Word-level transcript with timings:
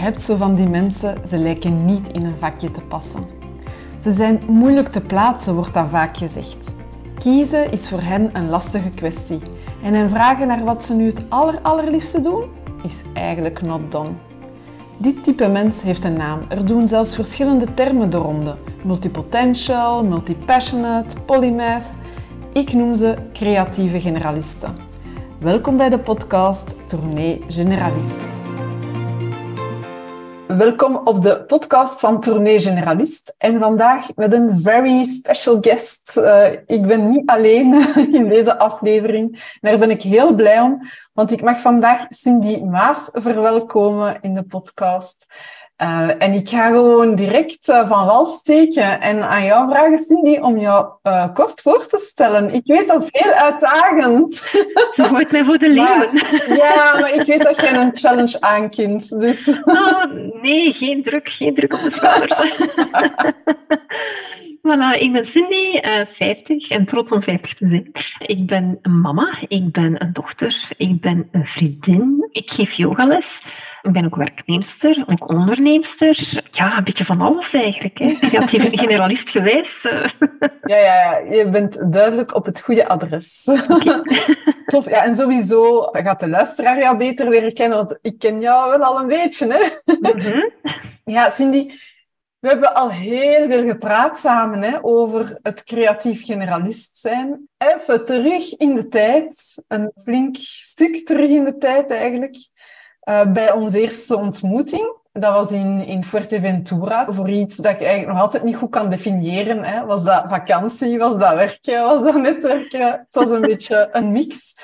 hebt 0.00 0.20
zo 0.20 0.36
van 0.36 0.54
die 0.54 0.68
mensen, 0.68 1.18
ze 1.28 1.38
lijken 1.38 1.84
niet 1.84 2.08
in 2.08 2.24
een 2.24 2.36
vakje 2.38 2.70
te 2.70 2.80
passen. 2.80 3.24
Ze 3.98 4.12
zijn 4.12 4.40
moeilijk 4.48 4.88
te 4.88 5.00
plaatsen, 5.00 5.54
wordt 5.54 5.74
dan 5.74 5.88
vaak 5.88 6.16
gezegd. 6.16 6.74
Kiezen 7.18 7.70
is 7.70 7.88
voor 7.88 8.00
hen 8.00 8.30
een 8.32 8.48
lastige 8.48 8.90
kwestie. 8.90 9.38
En 9.82 9.94
hen 9.94 10.10
vragen 10.10 10.46
naar 10.46 10.64
wat 10.64 10.84
ze 10.84 10.94
nu 10.94 11.06
het 11.06 11.24
aller, 11.28 11.58
allerliefste 11.62 12.20
doen, 12.20 12.44
is 12.82 13.02
eigenlijk 13.14 13.62
not 13.62 13.90
done. 13.90 14.10
Dit 14.98 15.24
type 15.24 15.48
mens 15.48 15.82
heeft 15.82 16.04
een 16.04 16.16
naam. 16.16 16.40
Er 16.48 16.66
doen 16.66 16.88
zelfs 16.88 17.14
verschillende 17.14 17.74
termen 17.74 18.10
de 18.10 18.16
ronde. 18.16 18.56
Multipotential, 18.84 20.04
multipassionate, 20.04 21.16
polymath. 21.20 21.86
Ik 22.52 22.72
noem 22.72 22.96
ze 22.96 23.16
creatieve 23.32 24.00
generalisten. 24.00 24.76
Welkom 25.38 25.76
bij 25.76 25.88
de 25.88 25.98
podcast 25.98 26.74
Tournee 26.86 27.40
Generalist. 27.48 28.29
Welkom 30.60 31.00
op 31.04 31.22
de 31.22 31.44
podcast 31.44 32.00
van 32.00 32.20
Tournee 32.20 32.60
Generalist. 32.60 33.34
En 33.38 33.58
vandaag 33.58 34.14
met 34.14 34.32
een 34.32 34.60
very 34.60 35.04
special 35.04 35.58
guest. 35.60 36.16
Uh, 36.16 36.46
ik 36.66 36.86
ben 36.86 37.08
niet 37.08 37.26
alleen 37.26 37.74
in 38.18 38.28
deze 38.28 38.58
aflevering. 38.58 39.54
Daar 39.60 39.78
ben 39.78 39.90
ik 39.90 40.02
heel 40.02 40.34
blij 40.34 40.60
om, 40.60 40.82
want 41.12 41.30
ik 41.30 41.42
mag 41.42 41.60
vandaag 41.60 42.06
Cindy 42.08 42.60
Maas 42.62 43.08
verwelkomen 43.12 44.18
in 44.20 44.34
de 44.34 44.42
podcast. 44.42 45.26
Uh, 45.82 46.08
en 46.18 46.32
ik 46.32 46.48
ga 46.48 46.66
gewoon 46.66 47.14
direct 47.14 47.68
uh, 47.68 47.88
van 47.88 48.06
wal 48.06 48.26
steken 48.26 49.00
en 49.00 49.28
aan 49.28 49.44
jou 49.44 49.66
vragen, 49.66 49.98
Cindy, 49.98 50.38
om 50.38 50.58
jou 50.58 50.86
uh, 51.02 51.24
kort 51.34 51.60
voor 51.60 51.86
te 51.86 52.06
stellen. 52.10 52.54
Ik 52.54 52.62
weet 52.64 52.88
dat 52.88 53.02
is 53.02 53.08
heel 53.10 53.32
uitdagend. 53.32 54.34
Ze 54.94 55.04
gooit 55.04 55.30
mij 55.30 55.44
voor 55.44 55.58
de 55.58 55.68
leeuwen. 55.68 56.10
ja, 56.62 56.98
maar 57.00 57.14
ik 57.14 57.26
weet 57.26 57.42
dat 57.42 57.60
jij 57.60 57.74
een 57.74 57.96
challenge 57.96 58.40
aankunt. 58.40 59.20
Dus. 59.20 59.60
Oh, 59.64 60.04
nee, 60.42 60.72
geen 60.72 61.02
druk, 61.02 61.28
geen 61.28 61.54
druk 61.54 61.72
op 61.72 61.82
de 61.82 61.90
schouders. 61.90 62.38
Voilà, 64.62 64.94
ik 64.98 65.12
ben 65.12 65.24
Cindy, 65.24 65.80
uh, 65.82 66.06
50 66.06 66.70
en 66.70 66.84
trots 66.84 67.12
om 67.12 67.22
50 67.22 67.54
te 67.54 67.66
zijn. 67.66 67.90
Ik 68.26 68.46
ben 68.46 68.78
een 68.82 69.00
mama, 69.00 69.34
ik 69.48 69.72
ben 69.72 70.02
een 70.02 70.12
dochter, 70.12 70.70
ik 70.76 71.00
ben 71.00 71.28
een 71.32 71.46
vriendin, 71.46 72.28
ik 72.32 72.50
geef 72.50 72.72
yogales, 72.72 73.42
ik 73.82 73.92
ben 73.92 74.04
ook 74.04 74.16
werknemster, 74.16 75.04
ook 75.06 75.28
onderneemster. 75.28 76.42
Ja, 76.50 76.78
een 76.78 76.84
beetje 76.84 77.04
van 77.04 77.20
alles 77.20 77.54
eigenlijk. 77.54 77.98
Hè. 77.98 78.16
Creatieve 78.20 78.68
generalist 78.82 79.30
geweest. 79.30 79.82
ja, 80.62 80.76
ja, 80.76 80.76
ja, 80.76 81.18
je 81.18 81.48
bent 81.50 81.92
duidelijk 81.92 82.34
op 82.34 82.46
het 82.46 82.60
goede 82.60 82.88
adres. 82.88 83.42
Okay. 83.68 84.02
Tof, 84.66 84.88
ja, 84.88 85.04
en 85.04 85.14
sowieso 85.14 85.88
gaat 85.92 86.20
de 86.20 86.28
luisteraar 86.28 86.78
jou 86.78 86.96
beter 86.96 87.28
leren 87.28 87.54
kennen, 87.54 87.78
want 87.78 87.98
ik 88.02 88.18
ken 88.18 88.40
jou 88.40 88.70
wel 88.70 88.82
al 88.82 89.00
een 89.00 89.08
beetje. 89.08 89.46
Hè? 89.46 89.94
Mm 89.94 90.20
-hmm. 90.20 90.50
Ja, 91.04 91.30
Cindy, 91.30 91.70
we 92.40 92.48
hebben 92.48 92.74
al 92.74 92.90
heel 92.90 93.48
veel 93.48 93.66
gepraat 93.66 94.18
samen 94.18 94.62
hè, 94.62 94.78
over 94.82 95.38
het 95.42 95.64
creatief 95.64 96.24
generalist 96.24 96.96
zijn. 96.96 97.48
Even 97.58 98.04
terug 98.04 98.56
in 98.56 98.74
de 98.74 98.88
tijd, 98.88 99.54
een 99.68 99.92
flink 100.02 100.36
stuk 100.36 101.06
terug 101.06 101.28
in 101.28 101.44
de 101.44 101.56
tijd 101.58 101.90
eigenlijk, 101.90 102.36
uh, 103.08 103.32
bij 103.32 103.52
onze 103.52 103.80
eerste 103.80 104.16
ontmoeting. 104.16 104.98
Dat 105.12 105.32
was 105.34 105.50
in, 105.50 105.84
in 105.86 106.04
Fuerteventura, 106.04 107.12
voor 107.12 107.28
iets 107.28 107.56
dat 107.56 107.72
ik 107.72 107.80
eigenlijk 107.80 108.12
nog 108.12 108.20
altijd 108.20 108.42
niet 108.42 108.56
goed 108.56 108.70
kan 108.70 108.90
definiëren. 108.90 109.64
Hè. 109.64 109.86
Was 109.86 110.04
dat 110.04 110.28
vakantie, 110.28 110.98
was 110.98 111.18
dat 111.18 111.34
werken, 111.34 111.82
was 111.82 112.02
dat 112.02 112.16
netwerken? 112.16 112.80
Het 112.80 113.06
was 113.14 113.30
een 113.30 113.40
beetje 113.50 113.88
een 113.92 114.12
mix. 114.12 114.54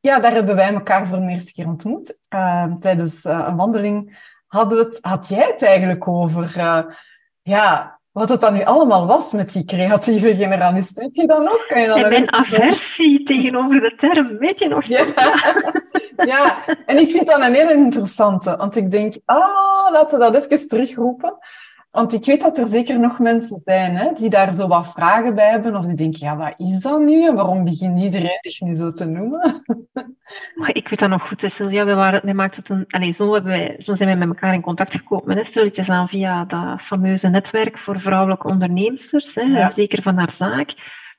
Ja, 0.00 0.18
daar 0.18 0.34
hebben 0.34 0.54
wij 0.56 0.72
elkaar 0.74 1.06
voor 1.06 1.18
de 1.18 1.28
eerste 1.28 1.52
keer 1.52 1.66
ontmoet. 1.66 2.18
Uh, 2.34 2.64
tijdens 2.80 3.24
uh, 3.24 3.44
een 3.48 3.56
wandeling 3.56 4.30
hadden 4.46 4.78
we 4.78 4.84
het, 4.84 4.98
had 5.00 5.28
jij 5.28 5.46
het 5.46 5.62
eigenlijk 5.62 6.08
over 6.08 6.60
ja, 7.42 8.00
wat 8.12 8.28
het 8.28 8.40
dan 8.40 8.52
nu 8.52 8.64
allemaal 8.64 9.06
was 9.06 9.32
met 9.32 9.52
die 9.52 9.64
creatieve 9.64 10.36
generalist. 10.36 10.98
Weet 10.98 11.16
je 11.16 11.26
dat 11.26 11.42
nog? 11.42 11.66
Kan 11.66 11.80
je 11.80 11.92
en 11.92 12.08
mijn 12.08 12.32
aversie 12.32 13.22
tegenover 13.22 13.80
de 13.80 13.94
term, 13.94 14.38
weet 14.38 14.58
je 14.58 14.68
nog? 14.68 14.84
Ja. 14.84 15.04
ja, 16.34 16.64
en 16.86 16.98
ik 16.98 17.10
vind 17.10 17.26
dat 17.26 17.40
een 17.40 17.54
hele 17.54 17.74
interessante. 17.74 18.56
Want 18.56 18.76
ik 18.76 18.90
denk, 18.90 19.14
ah, 19.24 19.90
laten 19.92 20.18
we 20.18 20.30
dat 20.30 20.44
even 20.44 20.68
terugroepen. 20.68 21.38
Want 21.92 22.12
ik 22.12 22.24
weet 22.24 22.40
dat 22.40 22.58
er 22.58 22.66
zeker 22.66 23.00
nog 23.00 23.18
mensen 23.18 23.60
zijn 23.64 23.96
hè, 23.96 24.12
die 24.16 24.30
daar 24.30 24.54
zo 24.54 24.68
wat 24.68 24.92
vragen 24.92 25.34
bij 25.34 25.50
hebben. 25.50 25.76
Of 25.76 25.84
die 25.84 25.94
denken, 25.94 26.26
ja, 26.26 26.36
wat 26.36 26.54
is 26.56 26.80
dat 26.80 27.00
nu? 27.00 27.26
En 27.26 27.34
waarom 27.34 27.64
begint 27.64 28.00
iedereen 28.00 28.38
zich 28.40 28.60
nu 28.60 28.74
zo 28.74 28.92
te 28.92 29.04
noemen? 29.04 29.62
ik 30.72 30.88
weet 30.88 30.98
dat 30.98 31.08
nog 31.08 31.28
goed, 31.28 31.44
Sylvia. 31.46 31.84
We 31.84 31.94
waren, 31.94 32.20
wij 32.24 32.34
maakten 32.34 32.64
toen, 32.64 32.84
allez, 32.88 33.16
zo, 33.16 33.32
hebben 33.32 33.50
wij, 33.50 33.74
zo 33.78 33.94
zijn 33.94 34.10
we 34.10 34.14
met 34.16 34.28
elkaar 34.28 34.54
in 34.54 34.60
contact 34.60 34.94
gekomen. 34.94 35.36
Hè, 35.36 35.44
stilletjes 35.44 35.90
aan 35.90 36.08
via 36.08 36.44
dat 36.44 36.82
fameuze 36.82 37.28
netwerk 37.28 37.78
voor 37.78 38.00
vrouwelijke 38.00 38.48
onderneemsters. 38.48 39.34
Hè, 39.34 39.42
ja. 39.42 39.68
Zeker 39.68 40.02
van 40.02 40.16
haar 40.16 40.30
zaak. 40.30 40.70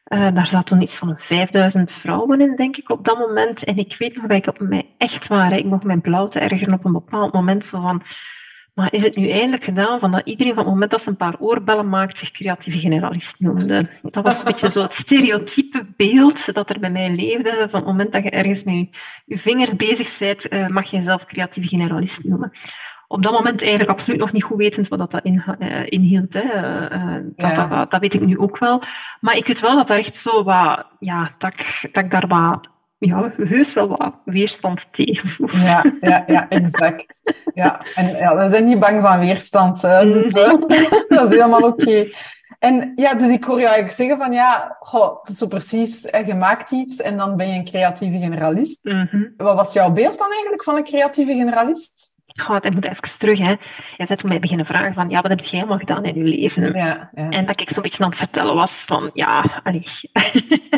Uh, 0.08 0.28
daar 0.34 0.48
zaten 0.48 0.68
toen 0.68 0.82
iets 0.82 0.98
van 0.98 1.16
5000 1.18 1.92
vrouwen 1.92 2.42
in, 2.42 2.56
denk 2.56 2.78
ik, 2.78 2.90
op 2.90 3.06
dat 3.06 3.18
moment. 3.18 3.64
En 3.64 3.78
ik 3.78 3.96
weet 3.98 4.16
nog 4.16 4.28
dat 4.28 4.38
ik 4.38 4.48
op 4.48 4.60
mij 4.60 4.90
echt 4.98 5.28
waar, 5.28 5.52
hè, 5.52 5.58
ik 5.58 5.66
mocht 5.66 5.84
mijn 5.84 6.02
blauw 6.02 6.28
te 6.28 6.40
ergeren 6.40 6.74
op 6.74 6.86
een 6.86 6.92
bepaald 6.92 7.34
moment. 7.34 7.66
Zo 7.66 7.82
van, 7.82 8.04
maar 8.74 8.94
is 8.94 9.04
het 9.04 9.16
nu 9.16 9.30
eindelijk 9.30 9.64
gedaan 9.64 10.00
van 10.00 10.12
dat 10.12 10.30
iedereen 10.30 10.54
van 10.54 10.64
het 10.64 10.74
moment 10.74 10.92
dat 10.92 11.02
ze 11.02 11.10
een 11.10 11.18
paar 11.18 11.40
oorbellen 11.40 11.90
maakt 11.90 12.18
zich 12.18 12.32
creatieve 12.32 12.78
generalist 12.78 13.40
noemde? 13.40 13.90
Dat 14.02 14.24
was 14.24 14.40
een 14.40 14.46
beetje 14.46 14.70
zo 14.70 14.82
het 14.82 14.94
stereotype 14.94 15.86
beeld 15.98 16.54
dat 16.54 16.70
er 16.70 16.80
bij 16.80 16.92
mij 16.92 17.16
leefde. 17.16 17.70
Van 17.70 17.80
het 17.80 17.90
moment 17.90 18.12
dat 18.12 18.24
je 18.24 18.30
ergens 18.30 18.64
met 18.64 18.74
je, 18.74 18.88
je 19.26 19.38
vingers 19.38 19.76
bezig 19.76 20.18
bent, 20.20 20.54
uh, 20.54 20.68
mag 20.68 20.90
je 20.90 20.98
jezelf 20.98 21.26
creatieve 21.26 21.68
generalist 21.68 22.24
noemen. 22.24 22.52
Op 23.08 23.24
dat 23.24 23.32
moment 23.32 23.62
eigenlijk 23.62 23.92
absoluut 23.92 24.20
nog 24.20 24.32
niet 24.32 24.44
goed 24.44 24.58
wetend 24.58 24.88
wat 24.88 25.12
dat 25.12 25.24
in, 25.24 25.44
uh, 25.60 25.86
inhield. 25.86 26.34
Hè. 26.34 26.42
Uh, 26.42 27.24
dat, 27.36 27.56
ja. 27.58 27.68
dat, 27.68 27.92
dat, 27.92 28.02
weet 28.02 28.14
ik 28.14 28.26
nu 28.26 28.38
ook 28.38 28.58
wel. 28.58 28.82
Maar 29.20 29.38
ik 29.38 29.48
weet 29.48 29.60
wel 29.60 29.76
dat 29.76 29.90
er 29.90 29.98
echt 29.98 30.16
zo 30.16 30.44
wat, 30.44 30.86
ja, 31.00 31.32
dat, 31.38 31.54
dat 31.92 32.04
ik 32.04 32.12
daar 32.12 32.28
wat 32.28 32.72
ja, 33.08 33.34
heus 33.38 33.74
wel 33.74 33.88
wat 33.88 34.14
weerstand 34.26 34.94
tegen 34.94 35.50
Ja, 35.64 35.84
ja, 36.00 36.24
ja, 36.28 36.50
exact. 36.50 37.22
Ja, 37.54 37.82
en 37.96 38.18
ja, 38.18 38.36
we 38.36 38.50
zijn 38.50 38.66
niet 38.66 38.80
bang 38.80 39.02
van 39.02 39.20
weerstand. 39.20 39.82
Hè. 39.82 40.06
Dus, 40.06 40.34
dat 41.08 41.32
is 41.32 41.38
helemaal 41.38 41.62
oké. 41.62 42.04
En 42.60 42.94
ja, 42.96 43.14
dus 43.14 43.30
ik 43.30 43.44
hoor 43.44 43.60
je 43.60 43.66
eigenlijk 43.66 43.96
zeggen 43.96 44.18
van 44.18 44.32
ja, 44.32 44.78
goh, 44.80 45.20
het 45.20 45.30
is 45.30 45.38
zo 45.38 45.48
precies, 45.48 46.02
je 46.02 46.36
maakt 46.36 46.72
iets 46.72 47.02
en 47.02 47.18
dan 47.18 47.36
ben 47.36 47.50
je 47.50 47.56
een 47.56 47.66
creatieve 47.66 48.18
generalist. 48.18 48.84
Mm 48.84 49.08
-hmm. 49.12 49.34
Wat 49.38 49.56
was 49.56 49.74
jouw 49.74 49.92
beeld 49.92 50.18
dan 50.18 50.32
eigenlijk 50.32 50.64
van 50.64 50.76
een 50.76 50.84
creatieve 50.84 51.34
generalist? 51.34 52.13
Oh, 52.50 52.56
ik 52.62 52.74
moet 52.74 52.88
even 52.88 53.20
terug. 53.20 53.40
Hè. 53.40 53.52
Je 53.98 54.06
zet 54.06 54.24
mij 54.24 54.40
beginnen 54.40 54.66
vragen 54.66 54.94
van, 54.94 55.10
ja, 55.10 55.22
wat 55.22 55.32
heb 55.32 55.40
je 55.40 55.56
helemaal 55.56 55.78
gedaan 55.78 56.06
in 56.06 56.16
je 56.16 56.24
leven? 56.24 56.74
Ja, 56.74 57.10
ja. 57.14 57.30
En 57.30 57.46
dat 57.46 57.62
ik 57.62 57.70
zo'n 57.70 57.84
beetje 57.84 58.04
aan 58.04 58.10
het 58.10 58.18
vertellen 58.18 58.56
was 58.56 58.84
van, 58.86 59.10
ja, 59.14 59.62
allee. 59.64 59.84